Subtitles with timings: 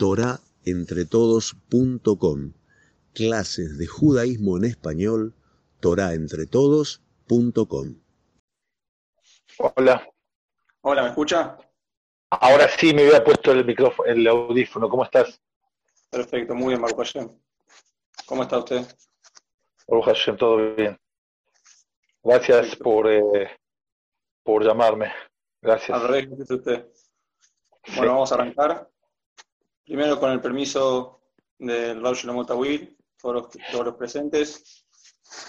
[0.00, 2.52] torahentretodos.com.
[3.12, 5.34] Clases de judaísmo en español,
[5.80, 8.00] torahentretodos.com.
[9.58, 10.08] Hola.
[10.80, 11.58] Hola, ¿me escucha?
[12.30, 14.88] Ahora sí me había puesto el micrófono, el audífono.
[14.88, 15.38] ¿Cómo estás?
[16.08, 17.02] Perfecto, muy bien, Marco
[18.24, 18.86] ¿Cómo está usted?
[19.86, 20.98] Baruch Hashem, todo bien.
[22.22, 23.50] Gracias por, eh,
[24.42, 25.12] por llamarme.
[25.60, 26.00] Gracias.
[26.00, 26.86] Al revés, usted.
[27.96, 28.88] Bueno, vamos a arrancar.
[29.90, 31.20] Primero con el permiso
[31.58, 32.64] del Raúl Shlomo todos
[33.24, 34.86] los, todos los presentes.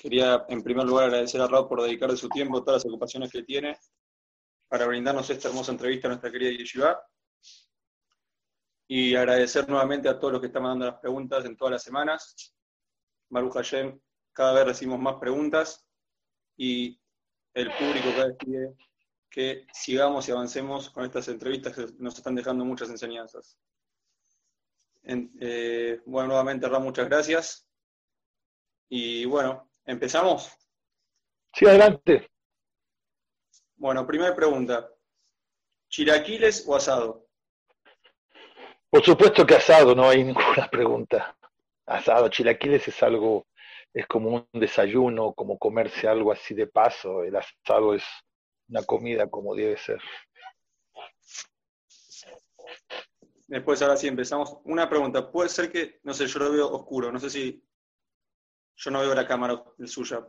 [0.02, 3.31] Quería en primer lugar agradecer a Raúl por dedicar de su tiempo todas las ocupaciones
[3.31, 3.77] que tiene
[4.67, 7.00] para brindarnos esta hermosa entrevista a nuestra querida Yeshiva.
[8.88, 12.55] Y agradecer nuevamente a todos los que están mandando las preguntas en todas las semanas.
[13.30, 14.00] Maru Hashem,
[14.34, 15.86] cada vez recibimos más preguntas
[16.58, 17.00] y
[17.53, 18.76] el público cada vez pide
[19.30, 23.55] que sigamos y avancemos con estas entrevistas que nos están dejando muchas enseñanzas.
[25.04, 27.68] Eh, bueno, nuevamente, Ram, muchas gracias.
[28.89, 30.52] Y bueno, ¿empezamos?
[31.53, 32.30] Sí, adelante.
[33.75, 34.90] Bueno, primera pregunta.
[35.90, 37.28] ¿Chilaquiles o asado?
[38.90, 41.36] Por supuesto que asado, no hay ninguna pregunta.
[41.86, 43.47] Asado, chilaquiles es algo,
[43.94, 47.23] es como un desayuno, como comerse algo así de paso.
[47.23, 48.03] El asado es
[48.70, 50.00] una comida como debe ser.
[53.52, 54.59] Después, ahora sí empezamos.
[54.63, 55.30] Una pregunta.
[55.30, 57.11] Puede ser que, no sé, yo lo veo oscuro.
[57.11, 57.61] No sé si.
[58.77, 60.25] Yo no veo la cámara suya.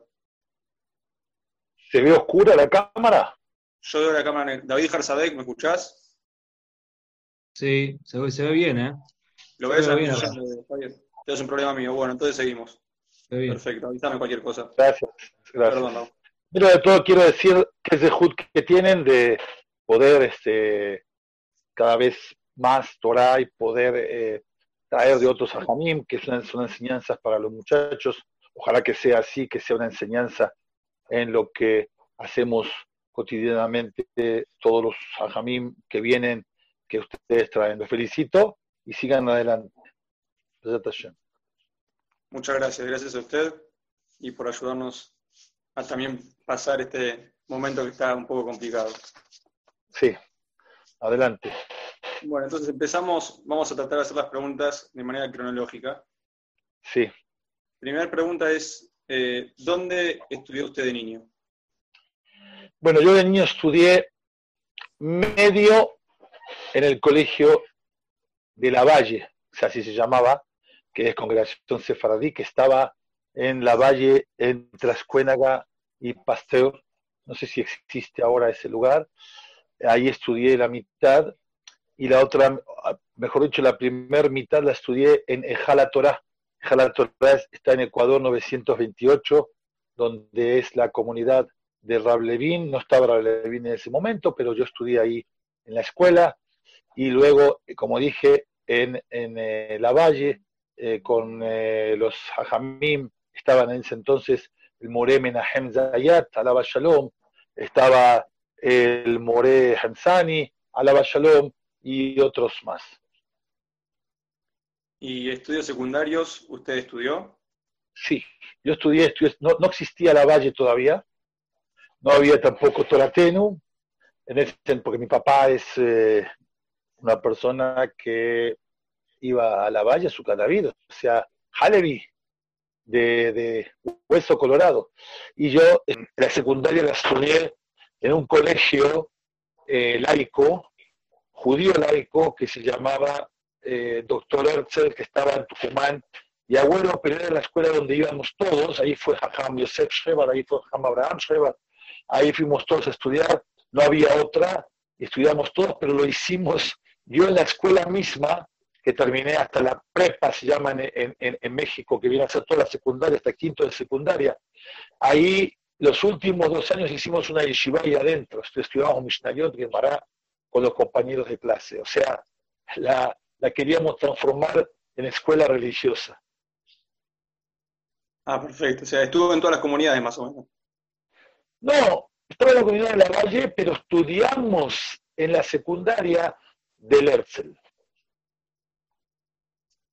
[1.93, 3.33] ¿Se ve oscura la cámara?
[3.81, 4.61] Yo veo la cámara.
[4.65, 6.19] David Jarzadek, ¿me escuchás?
[7.55, 8.93] Sí, se ve, se ve bien, ¿eh?
[9.59, 9.87] ¿Lo ves?
[9.95, 10.93] Bien, está bien.
[11.25, 11.95] Es un problema mío.
[11.95, 12.83] Bueno, entonces seguimos.
[13.29, 14.69] Perfecto, avísame cualquier cosa.
[14.77, 15.11] Gracias.
[15.53, 15.81] Gracias.
[15.81, 16.11] Perdón,
[16.51, 19.39] Pero de todo quiero decir que es de HUD que tienen de
[19.87, 21.07] poder este,
[21.75, 22.17] cada vez
[22.57, 24.43] más Torah y poder eh,
[24.89, 28.23] traer de otros ajamim, que son, son, enseñanzas para los muchachos.
[28.55, 30.53] Ojalá que sea así, que sea una enseñanza
[31.09, 32.69] en lo que hacemos
[33.11, 36.45] cotidianamente todos los ajamim que vienen,
[36.89, 37.79] que ustedes traen.
[37.79, 39.73] Los felicito y sigan adelante.
[42.31, 43.55] Muchas gracias, gracias a usted
[44.21, 45.15] y por ayudarnos
[45.75, 48.91] a también pasar este momento que está un poco complicado.
[49.91, 50.15] Sí,
[51.01, 51.53] adelante.
[52.25, 56.05] Bueno, entonces empezamos, vamos a tratar de hacer las preguntas de manera cronológica.
[56.83, 57.11] Sí.
[57.79, 61.29] Primera pregunta es, eh, ¿dónde estudió usted de niño?
[62.81, 64.09] Bueno, yo de niño estudié
[64.99, 65.99] medio
[66.75, 67.63] en el colegio
[68.55, 70.43] de La Valle, o sea, así se llamaba,
[70.93, 72.95] que es Congregación Sefaradí, que estaba
[73.35, 75.67] en La Valle, entre Ascuénaga
[75.99, 76.83] y Pasteur.
[77.27, 79.09] No sé si existe ahora ese lugar.
[79.81, 81.35] Ahí estudié la mitad
[81.97, 82.61] y la otra,
[83.17, 86.23] mejor dicho, la primera mitad la estudié en Ejala Torah.
[86.61, 86.93] Ejala
[87.51, 89.49] está en Ecuador 928,
[89.97, 91.47] donde es la comunidad
[91.81, 92.71] de Rablevin.
[92.71, 95.27] No estaba Rablevin en ese momento, pero yo estudié ahí
[95.65, 96.37] en la escuela.
[96.97, 100.43] Y luego, como dije, en, en eh, La Valle,
[100.77, 107.11] eh, con eh, los Hajamim, estaban en ese entonces el More Menahem Zayat, Alaba Shalom,
[107.55, 108.27] estaba
[108.57, 111.51] el More Hamzani, Alaba Shalom,
[111.83, 112.83] y otros más.
[115.01, 117.37] ¿Y estudios secundarios usted estudió?
[117.95, 118.25] Sí,
[118.63, 121.05] yo estudié, no, no, existía la Valle todavía,
[122.01, 123.61] no había tampoco Toratenu,
[124.27, 126.27] en ese, porque mi papá es eh,
[126.99, 128.57] una persona que
[129.21, 131.27] iba a la Valle, su canavido, o sea,
[131.61, 132.03] Halevi,
[132.85, 133.73] de, de,
[134.09, 134.91] Hueso Colorado.
[135.37, 137.55] Y yo en la secundaria la estudié
[138.01, 139.11] en un colegio
[139.67, 140.72] eh, laico
[141.43, 143.29] judío laico que se llamaba
[143.63, 146.03] eh, Doctor Herzl, que estaba en Tucumán,
[146.47, 150.45] y abuelo, pero era la escuela donde íbamos todos, ahí fue Jajam Yosef Shebar, ahí
[150.45, 151.57] fue Jajam Abraham Shebar,
[152.09, 153.43] ahí fuimos todos a estudiar,
[153.73, 154.67] no había otra,
[154.99, 156.75] estudiamos todos, pero lo hicimos
[157.07, 158.47] yo en la escuela misma,
[158.85, 162.65] que terminé hasta la prepa, se llama en, en, México, que viene a ser toda
[162.65, 164.37] la secundaria, hasta quinto de secundaria.
[164.99, 170.05] Ahí los últimos dos años hicimos una yeshiva ahí adentro, estudiamos Mishnayot, Gemara,
[170.53, 171.81] con los compañeros de clase.
[171.81, 172.23] O sea,
[172.77, 173.17] la,
[173.55, 176.23] queríamos transformar en escuela religiosa.
[178.27, 178.83] Ah, perfecto.
[178.83, 180.47] O sea, estuvo en todas las comunidades más o menos.
[181.61, 186.37] No, estaba en la comunidad de la Valle, pero estudiamos en la secundaria
[186.77, 187.57] del Herzl.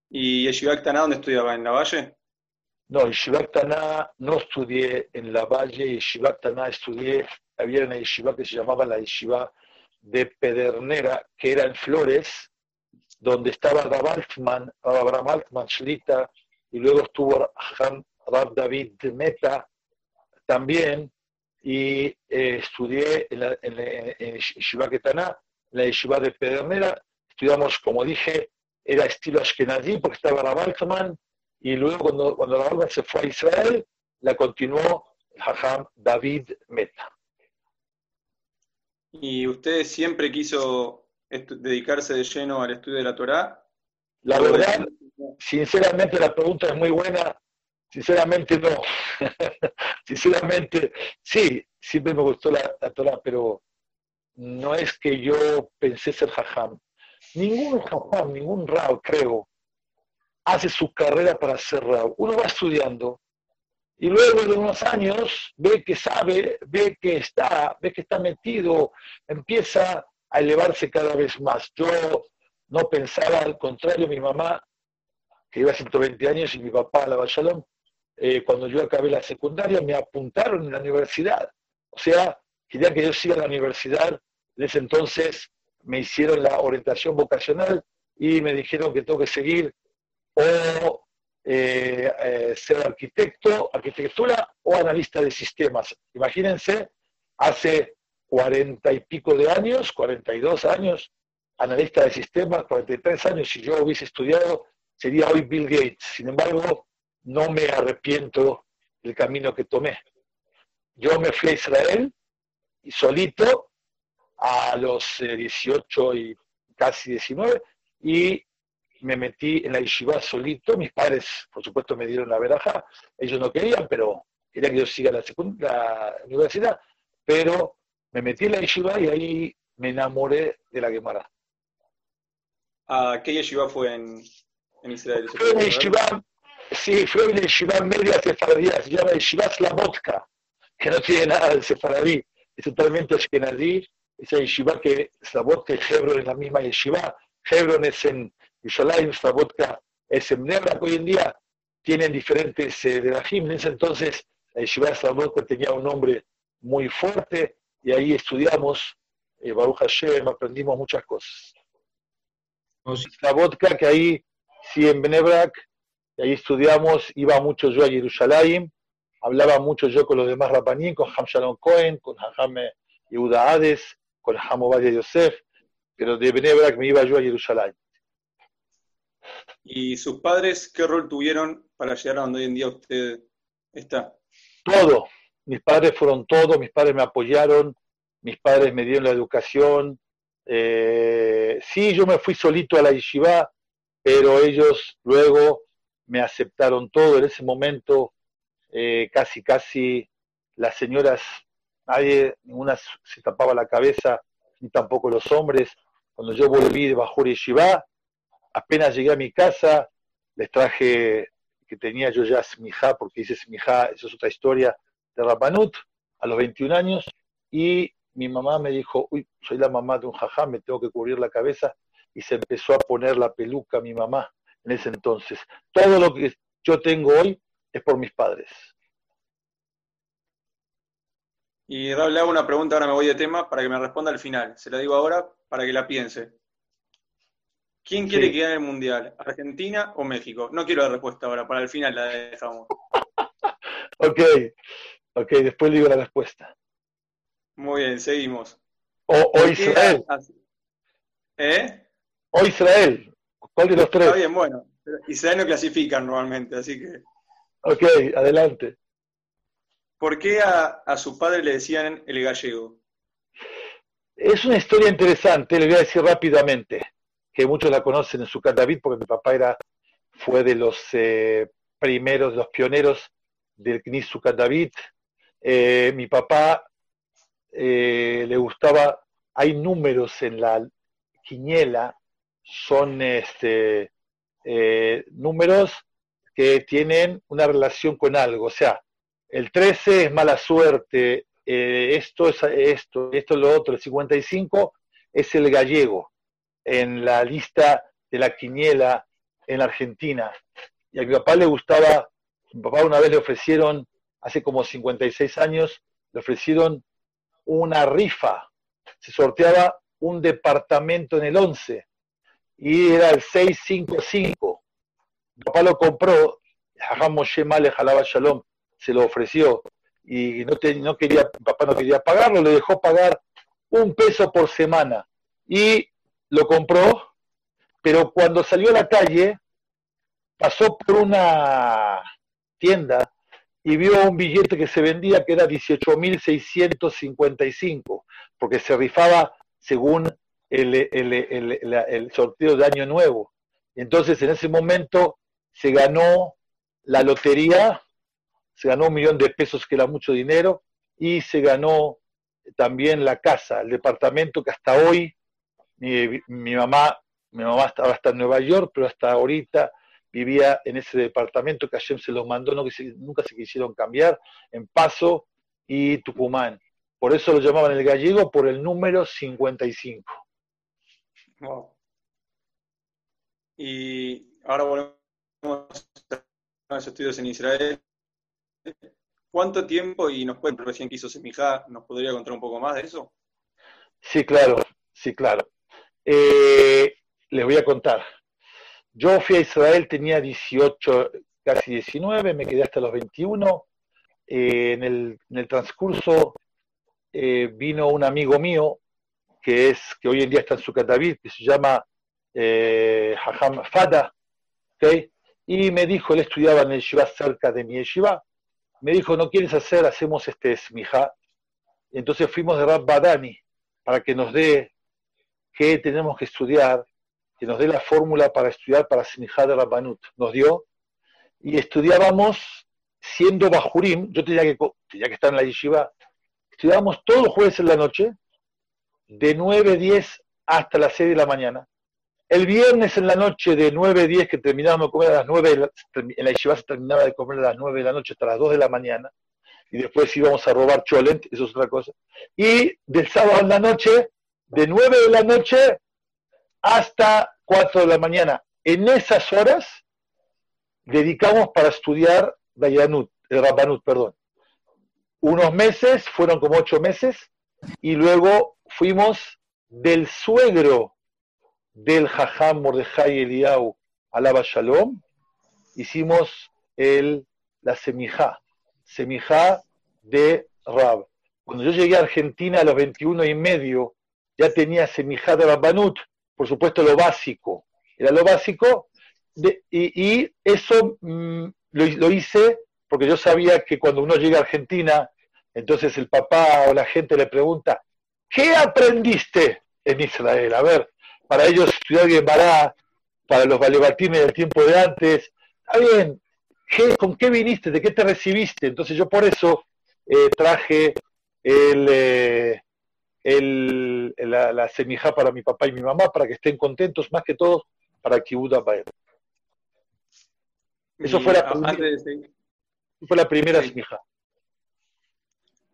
[0.09, 1.56] ¿Y Yeshiva dónde estudiaba?
[1.56, 2.17] ¿En la Valle?
[2.89, 7.25] No, Yeshiva no estudié en la Valle, Yeshiva estudié,
[7.57, 9.51] había una yeshiva que se llamaba la Yeshiva
[10.01, 12.50] de Pedernera, que era en Flores,
[13.19, 16.30] donde estaba Rab Altman, Abraham Altman Shlita,
[16.72, 17.51] y luego estuvo
[18.28, 19.68] Rab David Meta
[20.46, 21.12] también,
[21.62, 22.16] y eh,
[22.62, 25.38] estudié en, la, en, en Yeshiva Ketaná,
[25.72, 28.50] la Yeshiva de Pedernera, estudiamos, como dije,
[28.84, 31.18] era estilo Ashkenazí porque estaba Rab Altman,
[31.60, 33.86] y luego cuando, cuando Altman se fue a Israel,
[34.22, 35.06] la continuó
[35.38, 37.10] Jajam David Meta.
[39.11, 43.65] ¿Y usted siempre quiso dedicarse de lleno al estudio de la Torá?
[44.21, 44.85] La verdad,
[45.39, 47.35] sinceramente la pregunta es muy buena.
[47.91, 48.69] Sinceramente no.
[50.06, 53.63] sinceramente, sí, siempre me gustó la, la Torah, pero
[54.35, 56.77] no es que yo pensé ser jajam.
[57.33, 59.50] Ningún jajam, ningún rao, creo,
[60.45, 62.13] hace su carrera para ser rao.
[62.17, 63.21] Uno va estudiando
[64.01, 68.94] y luego de unos años ve que sabe, ve que está, ve que está metido,
[69.28, 71.69] empieza a elevarse cada vez más.
[71.75, 72.25] Yo
[72.69, 74.63] no pensaba, al contrario, mi mamá,
[75.51, 77.62] que iba a 120 años, y mi papá, la Shalom,
[78.16, 81.50] eh, cuando yo acabé la secundaria, me apuntaron en la universidad.
[81.90, 84.18] O sea, querían que yo siga la universidad.
[84.56, 85.52] Ese entonces
[85.84, 87.84] me hicieron la orientación vocacional
[88.16, 89.74] y me dijeron que tengo que seguir
[90.36, 91.06] o
[91.51, 95.98] eh, eh, ser arquitecto, arquitectura o analista de sistemas.
[96.13, 96.92] Imagínense,
[97.40, 97.96] hace
[98.28, 101.12] cuarenta y pico de años, 42 años,
[101.57, 106.04] analista de sistemas, 43 años, si yo hubiese estudiado, sería hoy Bill Gates.
[106.13, 106.86] Sin embargo,
[107.24, 108.68] no me arrepiento
[109.02, 109.98] del camino que tomé.
[110.94, 112.13] Yo me fui a Israel
[112.84, 113.72] y solito
[114.38, 116.36] a los 18 eh, y
[116.75, 117.60] casi 19
[118.02, 118.45] y
[119.01, 120.78] me metí en la yeshiva solito.
[120.78, 122.86] Mis padres, por supuesto, me dieron la veraja.
[123.18, 125.24] Ellos no querían, pero querían que yo siga la,
[125.60, 126.80] la universidad.
[127.25, 127.78] Pero
[128.12, 131.30] me metí en la yeshiva y ahí me enamoré de la Gemara.
[132.88, 134.24] ¿A qué yeshiva fue en,
[134.84, 135.30] en Israel?
[135.30, 136.24] Fue una yeshiva,
[136.72, 140.28] sí, fue una yeshiva media sefaradí, se llama yeshiva Slamotka,
[140.78, 142.24] que no tiene nada de sefaradí,
[142.56, 143.88] es totalmente ashkenazí.
[144.18, 147.16] Esa yeshiva que Slamotka y Hebron es la misma yeshiva.
[147.50, 151.35] Hebron es en Yerushalayim, Slamotka es en Nebra, hoy en día
[151.81, 154.91] tienen diferentes eh, de la En ese entonces la yeshiva
[155.47, 156.25] tenía un nombre
[156.61, 158.97] muy fuerte y ahí estudiamos,
[159.39, 161.53] eh, Baruch Hashem, aprendimos muchas cosas.
[163.21, 164.25] La vodka que ahí,
[164.73, 165.53] sí, en Benebrak,
[166.17, 168.71] ahí estudiamos, iba mucho yo a Jerusalén,
[169.21, 172.56] hablaba mucho yo con los demás Rapanín, con Ham Shalom Cohen, con Ham
[173.09, 175.39] Yehuda Hades, con Ham Obadiah Yosef,
[175.95, 177.75] pero de Benebrak me iba yo a Jerusalén.
[179.64, 183.20] ¿Y sus padres qué rol tuvieron para llegar a donde hoy en día usted
[183.74, 184.16] está?
[184.64, 185.08] Todo,
[185.46, 187.76] mis padres fueron todos, mis padres me apoyaron,
[188.22, 190.00] mis padres me dieron la educación.
[190.46, 193.52] Eh, sí, yo me fui solito a la yeshiva,
[194.02, 195.62] pero ellos luego
[196.08, 197.18] me aceptaron todo.
[197.18, 198.14] En ese momento,
[198.72, 200.10] eh, casi, casi
[200.56, 201.22] las señoras,
[201.88, 204.22] nadie, ninguna se tapaba la cabeza,
[204.60, 205.70] ni tampoco los hombres.
[206.14, 207.86] Cuando yo volví de Bajur Yeshiva,
[208.59, 209.89] apenas llegué a mi casa,
[210.35, 211.29] les traje
[211.67, 214.75] que tenía yo ya smijá, porque hice smijá, eso es otra historia,
[215.15, 215.75] de Rapanut
[216.19, 217.06] a los 21 años
[217.51, 220.89] y mi mamá me dijo, uy, soy la mamá de un jajá, me tengo que
[220.89, 221.75] cubrir la cabeza
[222.13, 224.29] y se empezó a poner la peluca mi mamá
[224.63, 225.39] en ese entonces.
[225.71, 227.39] Todo lo que yo tengo hoy
[227.71, 228.49] es por mis padres.
[231.68, 234.18] Y le hago una pregunta, ahora me voy de tema, para que me responda al
[234.18, 234.57] final.
[234.57, 236.33] Se la digo ahora para que la piense.
[237.90, 238.34] ¿Quién quiere sí.
[238.34, 239.16] que gane el Mundial?
[239.18, 240.50] ¿Argentina o México?
[240.54, 242.68] No quiero la respuesta ahora, para el final la dejamos.
[243.98, 244.22] ok,
[245.19, 246.56] Ok, después digo la respuesta.
[247.56, 248.58] Muy bien, seguimos.
[249.06, 250.06] O, o Israel.
[251.38, 251.88] ¿Eh?
[252.30, 253.14] O Israel.
[253.54, 254.06] ¿Cuál de los tres?
[254.06, 254.66] Está bien, bueno.
[255.08, 257.04] Israel no clasifican normalmente, así que.
[257.64, 257.84] Ok,
[258.16, 258.78] adelante.
[259.98, 262.80] ¿Por qué a, a su padre le decían el gallego?
[264.16, 266.94] Es una historia interesante, le voy a decir rápidamente,
[267.40, 269.58] que muchos la conocen en su David, porque mi papá era,
[270.12, 271.48] fue de los eh,
[271.80, 273.10] primeros, los pioneros
[273.56, 274.72] del Knis David,
[275.40, 276.69] eh, mi papá
[277.54, 279.00] eh, le gustaba,
[279.34, 280.68] hay números en la
[281.24, 281.96] quiniela,
[282.44, 283.94] son este,
[284.44, 285.72] eh, números
[286.36, 288.81] que tienen una relación con algo, o sea,
[289.30, 294.74] el 13 es mala suerte, eh, esto es esto, esto es lo otro, el 55
[295.14, 296.12] es el gallego
[296.63, 299.06] en la lista de la quiniela
[299.47, 300.31] en Argentina.
[300.92, 302.09] Y a mi papá le gustaba,
[302.54, 303.87] mi papá una vez le ofrecieron
[304.21, 306.83] hace como 56 años, le ofrecieron
[307.45, 308.49] una rifa.
[308.99, 311.87] Se sorteaba un departamento en el 11
[312.57, 314.63] y era el 655.
[315.35, 316.39] Mi papá lo compró,
[316.75, 318.42] Jajam Moshe Male Jalaba Shalom
[318.78, 319.61] se lo ofreció
[320.04, 323.21] y no, no quería, mi papá no quería pagarlo, le dejó pagar
[323.69, 325.07] un peso por semana
[325.47, 325.87] y
[326.30, 327.09] lo compró,
[327.81, 329.40] pero cuando salió a la calle
[330.38, 332.04] pasó por una
[332.57, 333.12] tienda
[333.64, 338.04] y vio un billete que se vendía que era 18.655,
[338.38, 340.07] porque se rifaba según
[340.50, 343.33] el, el, sorteo de Año Nuevo.
[343.76, 345.19] Entonces, en ese momento
[345.52, 346.36] se ganó
[346.83, 347.81] la lotería,
[348.56, 350.64] se ganó un millón de pesos, que era mucho dinero,
[350.98, 351.98] y se ganó
[352.56, 355.16] también la casa, el departamento que hasta hoy
[355.80, 356.98] mi, mi mamá,
[357.31, 359.71] mi mamá estaba hasta en Nueva York, pero hasta ahorita
[360.12, 362.66] vivía en ese departamento que Hashem se los mandó, no,
[362.98, 364.19] nunca se quisieron cambiar,
[364.52, 365.28] en Paso
[365.68, 366.59] y Tucumán.
[366.98, 370.04] Por eso lo llamaban el gallego por el número 55.
[371.40, 371.74] Wow.
[373.57, 377.80] Y ahora volvemos a los estudios en Israel.
[379.31, 382.76] ¿Cuánto tiempo, y nos puede, recién que hizo Semijá, nos podría contar un poco más
[382.76, 383.14] de eso?
[384.02, 384.57] Sí, claro,
[384.92, 385.48] sí, claro.
[386.11, 386.95] Eh,
[387.30, 388.04] les voy a contar.
[388.94, 391.11] Yo fui a Israel, tenía 18,
[391.44, 393.66] casi 19, me quedé hasta los 21.
[394.25, 396.33] Eh, en, el, transcurso
[397.13, 398.80] eh, vino un amigo mío,
[399.39, 401.85] que es que hoy en día está en su cataví, que se llama
[402.33, 404.11] eh, Hajam Fada,
[405.45, 408.23] y me dijo, él estudiaba en el Yeshiva cerca de mi Yeshiva,
[408.81, 409.85] me dijo, ¿no quieres hacer?
[409.85, 411.13] Hacemos este smija.
[411.92, 413.37] Entonces fuimos de Rab Badani
[413.83, 414.71] para que nos dé
[415.59, 416.85] qué tenemos que estudiar
[417.37, 419.99] que nos dé la fórmula para estudiar para Simijá de Rabbanut.
[420.16, 420.66] Nos dio
[421.42, 422.66] y estudiábamos
[423.01, 424.57] siendo Bajurim, yo tenía que,
[424.89, 425.92] tenía que estar en la yeshiva,
[426.49, 428.13] estudiábamos todos los jueves en la noche,
[429.07, 431.68] de 9, 10 hasta las 6 de la mañana.
[432.30, 435.71] El viernes en la noche de 9, 10, que terminábamos de comer a las 9,
[435.95, 438.39] en la yeshiva se terminaba de comer a las 9 de la noche hasta las
[438.39, 439.09] 2 de la mañana,
[439.71, 441.92] y después íbamos a robar cholent, eso es otra cosa.
[442.35, 444.09] Y del sábado en la noche,
[444.49, 445.79] de 9 de la noche
[446.61, 448.44] hasta 4 de la mañana.
[448.63, 449.68] En esas horas
[450.85, 454.15] dedicamos para estudiar Dayanut, el Rabbanut, perdón.
[455.21, 457.18] Unos meses, fueron como ocho meses,
[457.81, 459.39] y luego fuimos
[459.69, 460.95] del suegro
[461.73, 463.77] del Jajam Mordejai Eliau
[464.11, 465.01] Alaba Shalom,
[465.75, 467.25] hicimos el,
[467.61, 468.41] la semijá,
[468.83, 469.61] semijá
[470.01, 471.06] de Rab.
[471.44, 473.95] Cuando yo llegué a Argentina a los 21 y medio,
[474.40, 476.00] ya tenía semijá de Rabbanut,
[476.34, 477.66] por supuesto, lo básico.
[477.98, 478.88] Era lo básico.
[479.69, 485.10] y, eso mm, lo, hice porque yo sabía que cuando uno llega a Argentina,
[485.54, 487.84] entonces el papá o la gente le pregunta,
[488.30, 490.54] ¿qué aprendiste en Israel?
[490.54, 490.90] A ver,
[491.28, 492.74] para ellos estudiar Gemara,
[493.28, 495.31] para los valebatines del tiempo de antes,
[495.66, 496.22] está bien,
[496.98, 497.72] ¿con qué viniste?
[497.72, 498.68] ¿De qué te recibiste?
[498.68, 499.66] Entonces yo por eso
[500.06, 500.94] eh, traje
[501.44, 502.62] el, eh,
[503.23, 507.23] el, la, la semija para mi papá y mi mamá, para que estén contentos, más
[507.23, 507.66] que todo
[508.02, 508.83] para que para
[510.97, 512.32] Eso fue la, antes de
[513.08, 513.99] fue la primera semija.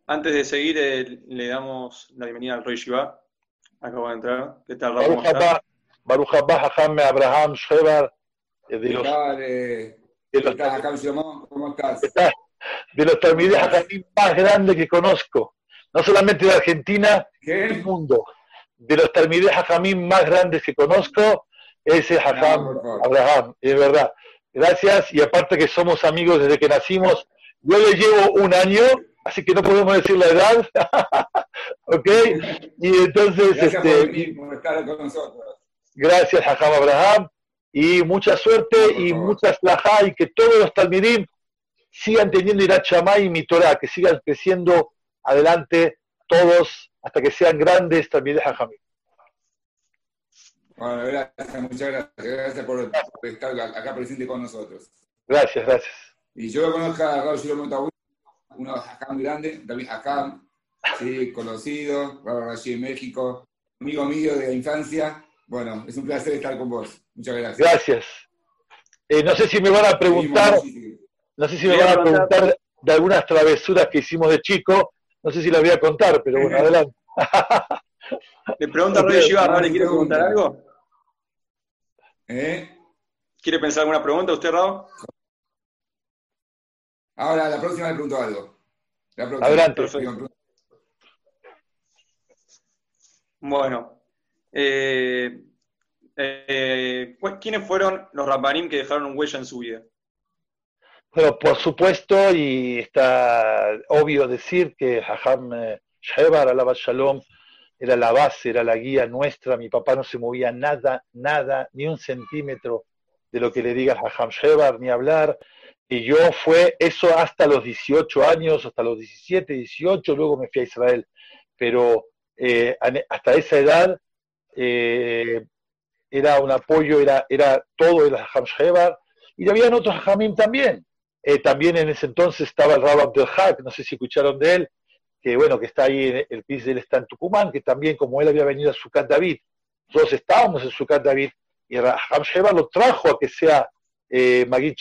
[0.07, 3.19] Antes de seguir, eh, le damos la bienvenida al Rey Shiva.
[3.81, 4.57] Acabo de entrar.
[4.67, 5.23] ¿Qué tal, Raúl?
[6.03, 6.71] Baruch Abba,
[7.07, 8.13] Abraham, Shebar.
[8.69, 12.01] Eh, de los, de los, ¿Cómo estás?
[12.93, 13.19] De los
[14.15, 15.55] más grandes que conozco
[15.95, 18.25] no solamente de Argentina, del mundo.
[18.77, 21.47] De los Talmideh Hajamim más grandes que conozco,
[21.85, 24.11] ese Hajam Abraham, es verdad.
[24.51, 27.25] Gracias, y aparte que somos amigos desde que nacimos,
[27.61, 28.81] yo le llevo un año,
[29.23, 30.69] así que no podemos decir la edad,
[31.85, 32.09] ¿ok?
[32.77, 35.45] Y entonces, gracias este, por, estar con nosotros.
[35.93, 37.29] Gracias, Abraham,
[37.71, 41.25] y mucha suerte y muchas lajá, y que todos los Talmidim
[41.89, 42.85] sigan teniendo Irat
[43.19, 44.91] y mi Torah, que sigan creciendo
[45.25, 48.79] adelante todos hasta que sean grandes también de Jajamín.
[50.77, 52.11] Bueno, gracias, muchas gracias.
[52.17, 52.91] Gracias por,
[53.23, 54.89] estar acá presente con nosotros.
[55.27, 55.93] Gracias, gracias.
[56.33, 57.89] Y yo conozco a Raúl Shiro
[58.57, 60.47] uno Hakam grande, David Hakam,
[60.97, 63.47] sí, conocido, allí en México,
[63.79, 65.25] amigo mío de la infancia.
[65.47, 67.01] Bueno, es un placer estar con vos.
[67.13, 67.57] Muchas gracias.
[67.57, 68.05] Gracias.
[69.07, 70.59] Eh, no sé si me van a preguntar,
[71.37, 74.94] no sé si me van a preguntar de algunas travesuras que hicimos de chico,
[75.25, 76.95] no sé si la voy a contar, pero bueno, adelante.
[78.59, 80.63] Le pregunta a Roy Shiva, ¿le quiere preguntar algo?
[82.27, 82.77] ¿Eh?
[83.41, 84.83] ¿Quiere pensar alguna pregunta usted, Raúl?
[87.15, 88.59] Ahora, la próxima le pregunto algo.
[89.41, 89.83] Adelante.
[93.39, 93.99] Bueno,
[94.51, 95.43] eh,
[96.15, 99.81] eh, ¿quiénes fueron los Rabbanim que dejaron huella en su vida?
[101.15, 107.21] Bueno, por supuesto, y está obvio decir que Hajam eh, Shebar, Alaba Shalom,
[107.79, 109.55] era la base, era la guía nuestra.
[109.55, 112.83] Mi papá no se movía nada, nada, ni un centímetro
[113.31, 115.39] de lo que le diga Hajam Shebar, ni hablar.
[115.87, 120.63] Y yo fue eso hasta los 18 años, hasta los 17, 18, luego me fui
[120.63, 121.07] a Israel.
[121.55, 122.75] Pero eh,
[123.07, 123.97] hasta esa edad
[124.53, 125.45] eh,
[126.11, 128.99] era un apoyo, era, era todo el Hajam Shebar.
[129.37, 130.85] Y había otros Hajamim también.
[131.27, 134.53] Eh, también en ese entonces estaba el Rab Abdel Haq, no sé si escucharon de
[134.53, 134.69] él,
[135.19, 138.21] que bueno, que está ahí, el piso de él está en Tucumán, que también como
[138.21, 139.37] él había venido a Sucat David,
[139.87, 141.31] nosotros estábamos en Sucat David,
[141.67, 143.67] y Raham Sheba lo trajo a que sea
[144.07, 144.75] eh, Magid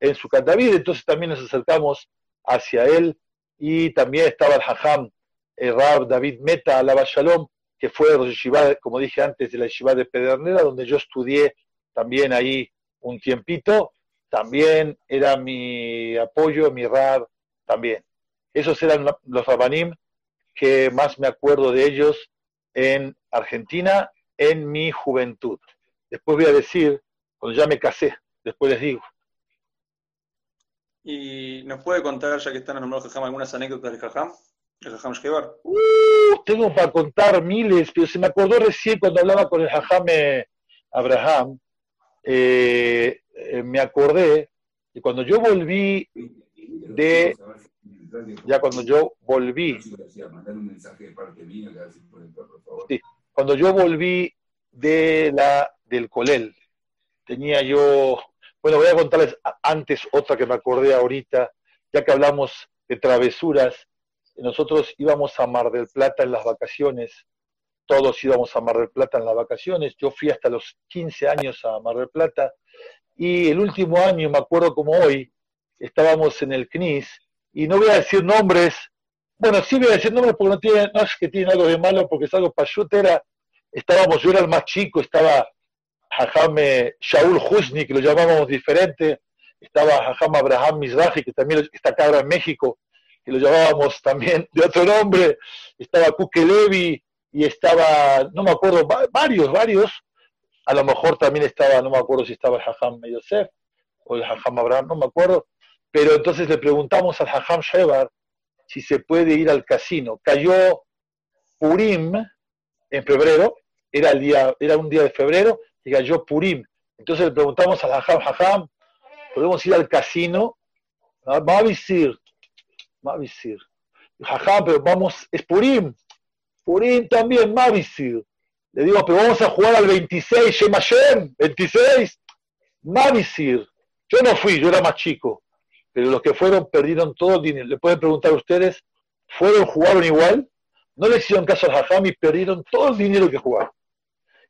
[0.00, 2.08] en Sucat David, entonces también nos acercamos
[2.44, 3.16] hacia él,
[3.56, 5.08] y también estaba el Hajam,
[5.56, 7.46] el Rab David Meta, Alaba Shalom,
[7.78, 11.54] que fue yeshiva, como dije antes, de la yeshiva de Pedernera, donde yo estudié
[11.94, 12.68] también ahí
[13.02, 13.92] un tiempito,
[14.30, 17.26] también era mi apoyo, mi Rab,
[17.66, 18.02] también.
[18.54, 19.94] Esos eran los rabanim
[20.54, 22.30] que más me acuerdo de ellos
[22.74, 25.58] en Argentina en mi juventud.
[26.10, 27.00] Después voy a decir,
[27.38, 29.02] cuando ya me casé, después les digo.
[31.02, 34.32] ¿Y nos puede contar, ya que están nombrados Jajam, algunas anécdotas del Jajam?
[34.80, 35.52] ¿El Jajam Shebar?
[35.62, 40.04] Uh, tengo para contar miles, pero se me acordó recién cuando hablaba con el Jajam
[40.92, 41.58] Abraham,
[42.22, 44.50] eh, eh, me acordé
[44.92, 47.34] que cuando yo volví de
[48.46, 49.78] ya cuando yo volví,
[53.32, 54.34] cuando yo volví
[54.72, 56.54] de la, del Colel,
[57.24, 58.18] tenía yo,
[58.62, 61.50] bueno, voy a contarles antes otra que me acordé ahorita,
[61.92, 63.86] ya que hablamos de travesuras,
[64.36, 67.26] nosotros íbamos a Mar del Plata en las vacaciones,
[67.90, 71.60] todos íbamos a Mar del Plata en las vacaciones, yo fui hasta los 15 años
[71.64, 72.52] a Mar del Plata,
[73.16, 75.32] y el último año, me acuerdo como hoy,
[75.76, 77.08] estábamos en el CNIS,
[77.52, 78.76] y no voy a decir nombres,
[79.36, 81.78] bueno, sí voy a decir nombres porque no, tiene, no es que tiene algo de
[81.78, 83.20] malo, porque es algo payut, era,
[83.72, 85.48] estábamos, yo era el más chico, estaba
[86.10, 89.22] Jajame Shaul Husni, que lo llamábamos diferente,
[89.58, 92.78] estaba Jajam Abraham Mizrahi, que también está acá en México,
[93.24, 95.38] que lo llamábamos también de otro nombre,
[95.76, 99.90] estaba Kuke Levi, y estaba, no me acuerdo, varios, varios,
[100.66, 103.48] a lo mejor también estaba, no me acuerdo si estaba el Jajam Yosef
[104.04, 105.46] o el Jajam Abraham, no me acuerdo,
[105.90, 108.10] pero entonces le preguntamos al Hajam Shebar
[108.66, 110.20] si se puede ir al casino.
[110.22, 110.84] Cayó
[111.58, 112.12] Purim
[112.90, 113.56] en febrero,
[113.90, 116.62] era, el día, era un día de febrero, y cayó Purim.
[116.98, 118.68] Entonces le preguntamos al Hajam, Hajam,
[119.34, 120.56] ¿podemos ir al casino?
[121.24, 122.18] Mavisir,
[123.02, 123.58] Mavisir.
[124.20, 125.94] Jajam, pero vamos, es Purim.
[126.64, 128.24] Purim también, Mavisir.
[128.72, 132.20] Le digo, pero vamos a jugar al 26, Shemashem, 26,
[132.82, 133.66] Mavisir.
[134.08, 135.42] Yo no fui, yo era más chico
[135.92, 137.66] pero los que fueron perdieron todo el dinero.
[137.66, 138.82] Le pueden preguntar a ustedes,
[139.28, 140.48] ¿fueron, jugaron igual?
[140.96, 143.70] No le hicieron caso al Jajam y perdieron todo el dinero que jugaron.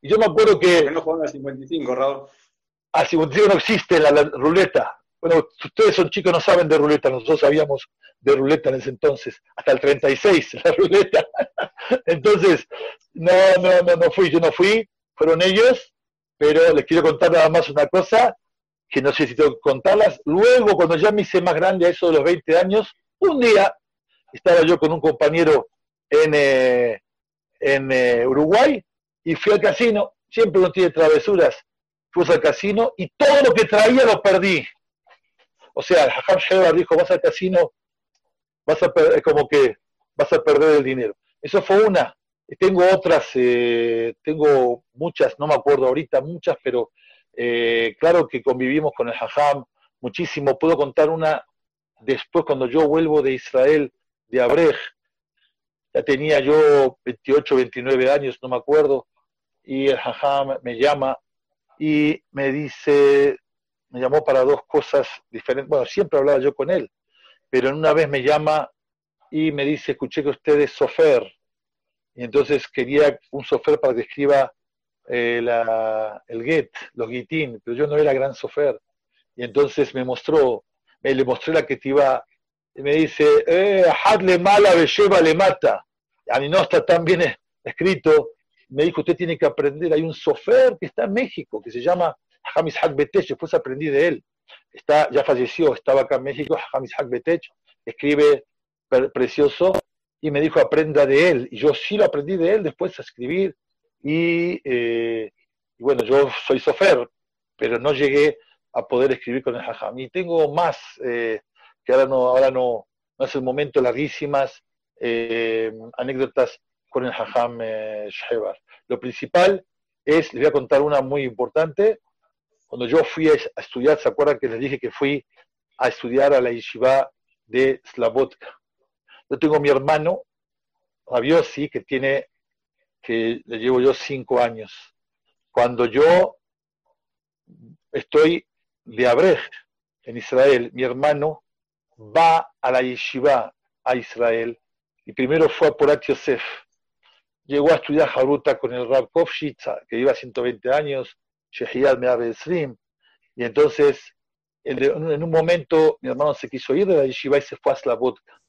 [0.03, 0.90] Y yo me acuerdo que...
[0.90, 2.27] no jugaron al 55, Raúl.
[2.92, 4.99] Al 55 no existe la, ruleta.
[5.20, 7.88] Bueno, ustedes son chicos, no saben de ruleta, nosotros sabíamos
[8.20, 11.26] de ruleta en ese entonces, hasta el 36, la ruleta.
[12.06, 12.66] Entonces,
[13.12, 15.92] no, no, no, no fui, yo no fui, fueron ellos,
[16.38, 18.35] pero les quiero contar nada más una cosa,
[18.88, 20.20] que no sé si tengo que contarlas.
[20.24, 23.74] Luego, cuando ya me hice más grande, a eso de los 20 años, un día
[24.33, 25.68] estaba yo con un compañero
[26.09, 27.00] en, eh,
[27.61, 28.83] en eh, Uruguay
[29.24, 30.14] y fui al casino.
[30.28, 31.56] Siempre no tiene travesuras.
[32.11, 34.66] Fui al casino y todo lo que traía lo perdí.
[35.74, 37.72] O sea, el Hajam dijo, vas al casino,
[38.66, 39.76] vas a perder, como que
[40.14, 41.16] vas a perder el dinero.
[41.40, 42.14] Eso fue una.
[42.59, 46.90] Tengo otras, eh, tengo muchas, no me acuerdo ahorita, muchas, pero
[47.37, 49.64] eh, claro que convivimos con el Hajam
[50.00, 50.59] muchísimo.
[50.59, 51.44] Puedo contar una
[52.00, 53.92] después, cuando yo vuelvo de Israel,
[54.28, 54.76] de Abrej,
[55.92, 59.06] ya tenía yo 28, 29 años, no me acuerdo,
[59.62, 61.16] y el Hajam me llama
[61.78, 63.38] y me dice,
[63.90, 65.68] me llamó para dos cosas diferentes.
[65.68, 66.90] Bueno, siempre hablaba yo con él,
[67.48, 68.70] pero en una vez me llama
[69.31, 71.31] y me dice, escuché que usted es sofer,
[72.14, 74.53] y entonces quería un sofer para que escriba
[75.09, 75.40] eh,
[76.26, 78.81] el get, los gitín, pero yo no era gran sofer.
[79.37, 80.64] Y entonces me mostró,
[81.00, 82.24] me le mostré la que te iba,
[82.74, 85.85] y me dice, eh, hadle mala lleva le mata.
[86.29, 87.22] A mí no está tan bien
[87.64, 88.31] escrito.
[88.68, 91.81] Me dijo, usted tiene que aprender, hay un sofer que está en México, que se
[91.81, 92.16] llama
[92.54, 94.24] Hamis Betech, después aprendí de él.
[94.72, 97.42] Está, ya falleció, estaba acá en México, Hamis Betech,
[97.84, 98.44] escribe
[99.12, 99.72] precioso,
[100.20, 101.48] y me dijo, aprenda de él.
[101.50, 103.56] Y yo sí lo aprendí de él después a escribir,
[104.02, 105.30] y, eh,
[105.78, 107.08] y bueno, yo soy sofer,
[107.56, 108.38] pero no llegué
[108.72, 109.98] a poder escribir con el hajam.
[109.98, 111.40] Y tengo más, eh,
[111.84, 112.86] que ahora no, ahora no,
[113.18, 114.62] no es el momento, larguísimas
[115.00, 118.08] eh, anécdotas con el hajam eh,
[118.88, 119.64] Lo principal
[120.04, 122.00] es, les voy a contar una muy importante.
[122.70, 125.26] Cuando yo fui a, estudiar, ¿se acuerdan que les dije que fui
[125.76, 127.11] a estudiar a la yeshiva
[127.44, 128.46] de Slavotka?
[129.28, 130.22] Yo tengo mi hermano,
[131.04, 132.28] Rabiosi, que tiene,
[133.02, 134.72] que le llevo yo cinco años.
[135.50, 136.37] Cuando yo
[137.90, 138.46] estoy
[138.85, 139.40] de Abrej
[140.04, 141.42] en Israel, mi hermano
[141.98, 143.52] va a la yeshiva
[143.83, 144.56] a Israel
[145.04, 146.44] y primero fue a Porat Yosef.
[147.46, 151.18] Llegó a estudiar Haruta con el Rab Kovshitza, que iba 120 años,
[153.36, 154.14] Y entonces
[154.64, 157.76] en un momento mi hermano se quiso ir de la yeshiva y se fue a
[157.76, 158.40] Slavotka.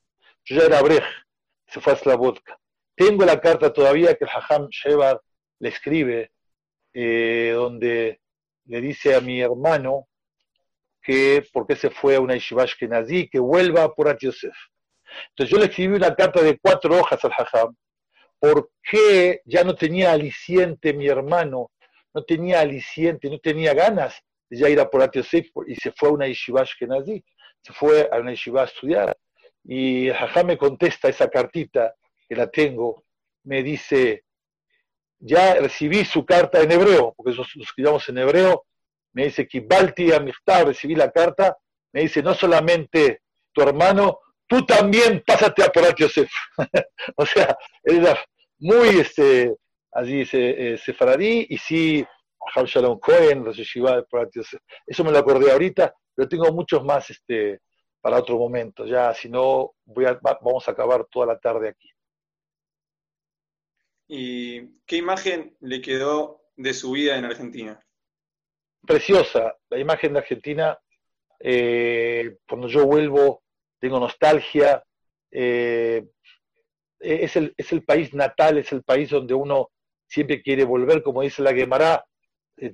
[0.44, 1.04] Yo ya era Abrej,
[1.68, 2.58] se fue a Slavotka.
[2.96, 5.22] Tengo la carta todavía que el Hajam Shevar
[5.60, 6.32] le escribe,
[6.94, 8.20] eh, donde
[8.66, 10.08] le dice a mi hermano
[11.02, 14.56] que por qué se fue a una yeshiva Ashkenazi, que vuelva a Porat Yosef.
[15.30, 17.76] Entonces yo le escribí una carta de cuatro hojas al Hajam,
[18.40, 21.71] porque ya no tenía aliciente mi hermano,
[22.14, 24.16] no tenía aliciente, no tenía ganas
[24.50, 27.24] de ya ir a Porat Yosef y se fue a una yeshiva Ashkenazi,
[27.62, 29.18] se fue a una yeshiva a estudiar.
[29.64, 31.94] Y Hajam me contesta esa cartita,
[32.28, 33.04] que la tengo,
[33.44, 34.26] me dice,
[35.20, 38.66] ya recibí su carta en hebreo, porque lo escribimos en hebreo,
[39.14, 41.58] me dice, Kibalti Amistad, recibí la carta,
[41.94, 43.22] me dice, no solamente
[43.52, 46.32] tu hermano, tú también pásate a Porat Yosef.
[47.16, 48.18] o sea, era
[48.60, 49.54] muy, este,
[49.92, 52.06] allí se, eh, sefaradí, y sí,
[52.56, 54.04] Ham Shalom Cohen, los yeshiva.
[54.86, 57.60] Eso me lo acordé ahorita, pero tengo muchos más este,
[58.02, 58.86] para otro momento.
[58.86, 61.90] Ya, si no, voy a, vamos a acabar toda la tarde aquí.
[64.08, 67.80] ¿Y qué imagen le quedó de su vida en Argentina?
[68.86, 70.78] Preciosa, la imagen de Argentina.
[71.40, 73.44] Eh, cuando yo vuelvo,
[73.80, 74.84] tengo nostalgia.
[75.32, 76.04] Eh,
[77.00, 79.70] es, el, es, el, país natal, es el país donde uno
[80.12, 82.06] siempre quiere volver, como dice la Gemara.
[82.58, 82.72] Eh,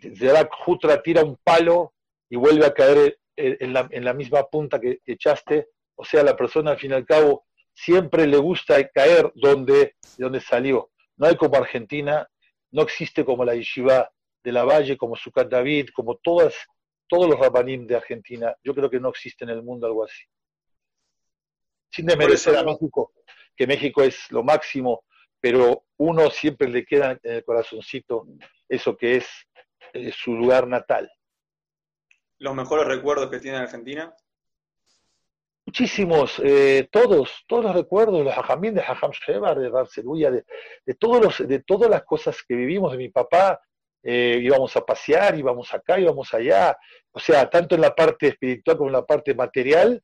[0.65, 1.93] Jutra tira un palo
[2.29, 5.67] y vuelve a caer en la, en la misma punta que echaste.
[5.95, 7.45] O sea, la persona al fin y al cabo
[7.75, 10.89] siempre le gusta caer donde, donde salió.
[11.15, 12.27] No hay como Argentina,
[12.71, 14.11] no existe como la Yeshiva
[14.43, 16.55] de la Valle, como Sucat David, como todas,
[17.07, 18.55] todos los rabanim de Argentina.
[18.63, 20.23] Yo creo que no existe en el mundo algo así.
[21.91, 23.13] Sin desmerecer a México,
[23.55, 25.03] que México es lo máximo,
[25.49, 28.27] pero uno siempre le queda en el corazoncito
[28.67, 29.27] eso que es
[29.93, 31.09] eh, su lugar natal.
[32.39, 34.13] ¿Los mejores recuerdos que tiene Argentina?
[35.65, 40.45] muchísimos, eh, todos, todos los recuerdos, los hajamín de Hajam Shebar, de Barceluya, de,
[40.85, 43.61] de, todos los, de todas las cosas que vivimos de mi papá,
[44.01, 46.77] eh, íbamos a pasear, íbamos acá, íbamos allá,
[47.11, 50.01] o sea, tanto en la parte espiritual como en la parte material,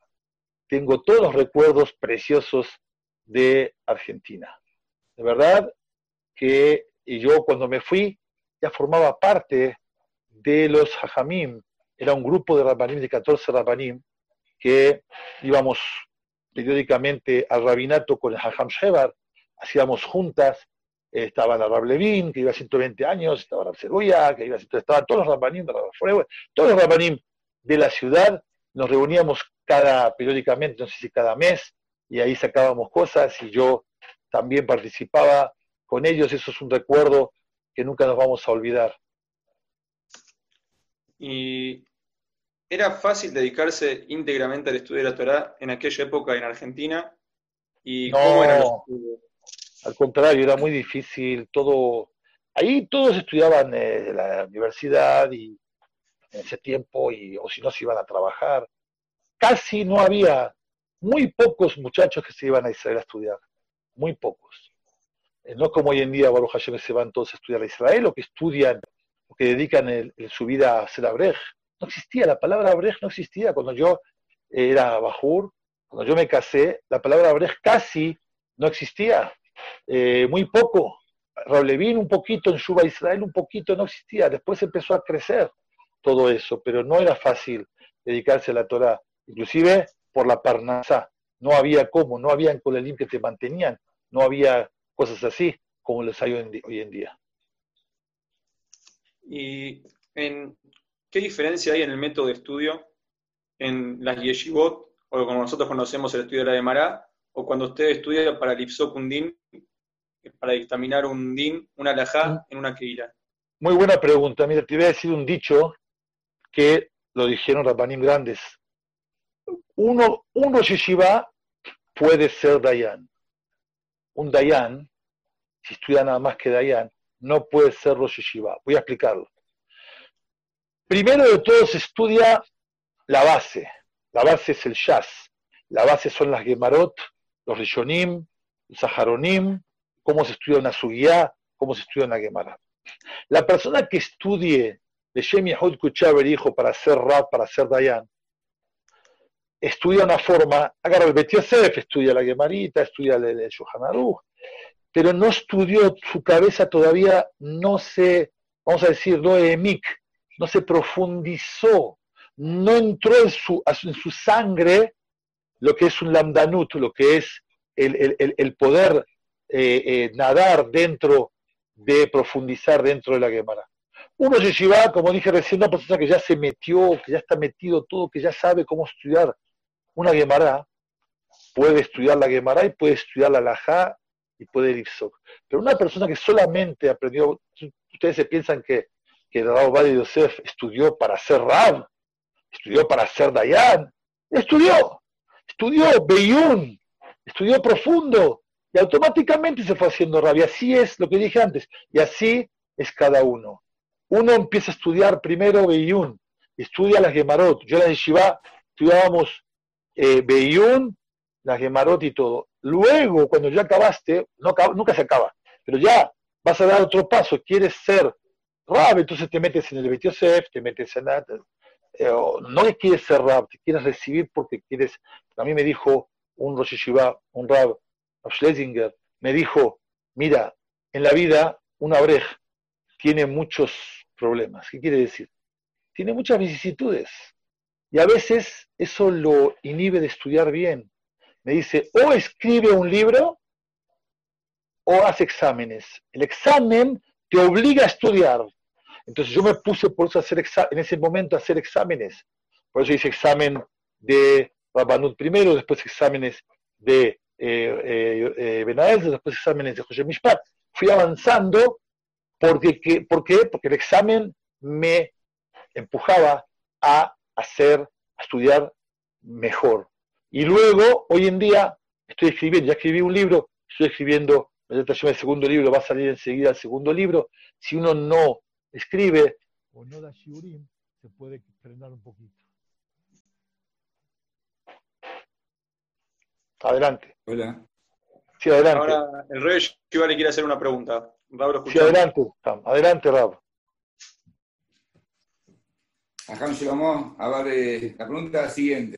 [0.67, 2.67] tengo todos los recuerdos preciosos
[3.25, 4.49] de Argentina.
[5.15, 5.71] De verdad
[6.35, 8.17] que yo cuando me fui
[8.61, 9.77] ya formaba parte
[10.29, 11.61] de los hajamim,
[11.97, 14.01] era un grupo de rabanim, de 14 rabanim,
[14.59, 15.03] que
[15.41, 15.79] íbamos
[16.53, 19.13] periódicamente al rabinato con el Hajam Shebar,
[19.57, 20.67] hacíamos juntas,
[21.11, 25.25] estaba la Rab Levin, que iba 120 años, estaba Rab Ceruya, que iba estaban todos
[25.25, 27.17] los rabanim, todos los rabanim
[27.61, 28.41] de la ciudad,
[28.73, 31.73] nos reuníamos cada, periódicamente, no sé si cada mes,
[32.09, 33.85] y ahí sacábamos cosas, y yo
[34.33, 35.53] también participaba
[35.85, 37.31] con ellos, eso es un recuerdo
[37.75, 38.97] que nunca nos vamos a olvidar.
[41.19, 41.85] Y
[42.67, 47.15] ¿Era fácil dedicarse íntegramente al estudio de la Torah en aquella época en Argentina?
[47.83, 48.71] ¿Y no, cómo eran los
[49.85, 51.47] Al contrario, era muy difícil.
[51.51, 52.13] Todo,
[52.55, 55.55] ahí todos estudiaban en eh, la universidad y
[56.31, 58.67] en ese tiempo, y, o si no se iban a trabajar.
[59.37, 60.51] Casi no había,
[61.03, 63.37] muy pocos muchachos que se iban a Israel a estudiar,
[63.95, 64.73] muy pocos.
[65.43, 68.05] Eh, no como hoy en día, Baruch Hashem, se van todos a estudiar a Israel,
[68.05, 68.79] o que estudian,
[69.27, 71.37] o que dedican su vida a ser abrej
[71.83, 73.53] no existía, la palabra Brej no existía.
[73.53, 73.99] Cuando yo
[74.49, 75.51] era Bajur,
[75.87, 78.17] cuando yo me casé, la palabra Brej casi
[78.57, 79.33] no existía,
[79.85, 80.97] eh, muy poco.
[81.45, 84.29] Raulevin un poquito, en Shuba Israel un poquito, no existía.
[84.29, 85.51] Después empezó a crecer
[86.01, 87.67] todo eso, pero no era fácil
[88.05, 91.09] dedicarse a la Torah, inclusive por la Parnasá.
[91.39, 93.77] No había cómo, no había en Kolelim que te mantenían,
[94.13, 97.19] no había cosas así como los hay hoy en día.
[99.23, 99.83] Y
[100.15, 100.55] en
[101.13, 102.87] ¿Qué diferencia hay en el método de estudio
[103.59, 107.89] en las yeshivot, o como nosotros conocemos el estudio de la Mará, o cuando usted
[107.89, 109.39] estudia para el un din,
[110.39, 113.13] para dictaminar un din, una alajá en una keira?
[113.59, 114.47] Muy buena pregunta.
[114.47, 115.75] Mira, te voy a decir un dicho
[116.51, 118.39] que lo dijeron Rabbanim grandes.
[119.75, 121.31] Uno, uno Yeshiva
[121.93, 123.07] puede ser Dayan.
[124.15, 124.89] Un Dayan,
[125.63, 128.57] si estudia nada más que Dayan, no puede ser Rosh Yeshiva.
[128.65, 129.27] Voy a explicarlo.
[130.87, 132.43] Primero de todo se estudia
[133.07, 133.69] la base.
[134.11, 135.07] La base es el Shas.
[135.69, 136.93] La base son las Gemarot,
[137.45, 138.25] los Rishonim,
[138.67, 139.61] los Saharonim,
[140.03, 142.59] cómo se estudia una Sugiyá, cómo se estudia una Gemara.
[143.29, 144.81] La persona que estudie
[145.13, 148.07] de Shem Yahud Kuchaber, hijo, para ser Rab, para ser Dayan,
[149.63, 153.49] estudia una forma, agarra el Bet Yosef, estudia la Gemarita, estudia el, el
[154.91, 158.33] pero no estudió, su cabeza todavía no se,
[158.65, 159.85] vamos a decir, no emik,
[160.37, 161.97] no se profundizó,
[162.35, 164.95] no entró en su, en su sangre
[165.59, 167.41] lo que es un lamdanut, lo que es
[167.75, 169.05] el, el, el poder
[169.47, 171.31] eh, eh, nadar dentro
[171.73, 173.65] de profundizar dentro de la Gemara.
[174.17, 177.85] Uno lleva, como dije recién, una persona que ya se metió, que ya está metido
[177.85, 179.33] todo, que ya sabe cómo estudiar
[179.95, 180.67] una Gemara,
[181.53, 183.97] puede estudiar la Gemara y puede estudiar la Lajá
[184.39, 185.17] y puede ir Ifsok.
[185.47, 187.39] Pero una persona que solamente aprendió,
[187.93, 188.87] ustedes se piensan que,
[189.29, 191.87] que de Yosef estudió para ser Rab,
[192.51, 193.91] estudió para ser Dayan,
[194.29, 195.01] estudió,
[195.47, 196.79] estudió Beyun,
[197.25, 200.37] estudió profundo, y automáticamente se fue haciendo Rab.
[200.37, 203.63] Y así es lo que dije antes, y así es cada uno.
[204.09, 206.19] Uno empieza a estudiar primero Beyun,
[206.57, 207.63] estudia las Gemarot.
[207.65, 209.43] Yo en la Yeshiva estudiábamos
[209.95, 210.95] eh, Beyun,
[211.43, 212.47] las Gemarot y todo.
[212.61, 215.33] Luego, cuando ya acabaste, nunca se acaba,
[215.65, 216.11] pero ya
[216.43, 218.13] vas a dar otro paso, quieres ser
[218.65, 220.01] Rab, entonces te metes en el Bet
[220.51, 221.05] te metes en...
[221.99, 224.97] Eh, no quieres ser Rab, te quieres recibir porque quieres...
[225.37, 226.89] A mí me dijo un Rosh
[227.33, 227.77] un Rab,
[228.29, 229.79] Schlesinger, me dijo,
[230.15, 230.55] mira,
[230.93, 232.23] en la vida una Abrej
[232.97, 233.73] tiene muchos
[234.15, 234.69] problemas.
[234.69, 235.29] ¿Qué quiere decir?
[235.93, 237.09] Tiene muchas vicisitudes.
[237.93, 240.91] Y a veces eso lo inhibe de estudiar bien.
[241.43, 243.39] Me dice, o escribe un libro
[244.83, 245.85] o hace exámenes.
[246.11, 248.41] El examen te obliga a estudiar.
[249.05, 252.25] Entonces yo me puse por eso a hacer en ese momento a hacer exámenes.
[252.71, 253.63] Por eso hice examen
[253.99, 256.43] de Rabbanut primero, después exámenes
[256.79, 260.39] de eh, eh, eh después exámenes de José Mishpat.
[260.73, 261.79] Fui avanzando
[262.39, 263.45] porque, ¿por qué?
[263.51, 265.11] Porque el examen me
[265.75, 266.43] empujaba
[266.81, 267.81] a hacer,
[268.17, 268.73] a estudiar
[269.21, 269.89] mejor.
[270.29, 275.47] Y luego, hoy en día, estoy escribiendo, ya escribí un libro, estoy escribiendo el segundo
[275.47, 277.29] libro, va a salir enseguida el segundo libro.
[277.59, 278.39] Si uno no
[278.71, 279.37] escribe
[279.73, 280.67] o no da shiurim,
[281.01, 282.33] se puede frenar un poquito.
[286.61, 287.17] Adelante.
[287.25, 287.65] Hola.
[288.39, 288.91] Sí, adelante.
[288.93, 291.13] Ahora el rey Shiva le quiere hacer una pregunta.
[291.67, 292.21] sí, adelante,
[292.65, 293.39] adelante, Rab.
[296.33, 298.97] Ajá, llegamos a ver la pregunta siguiente.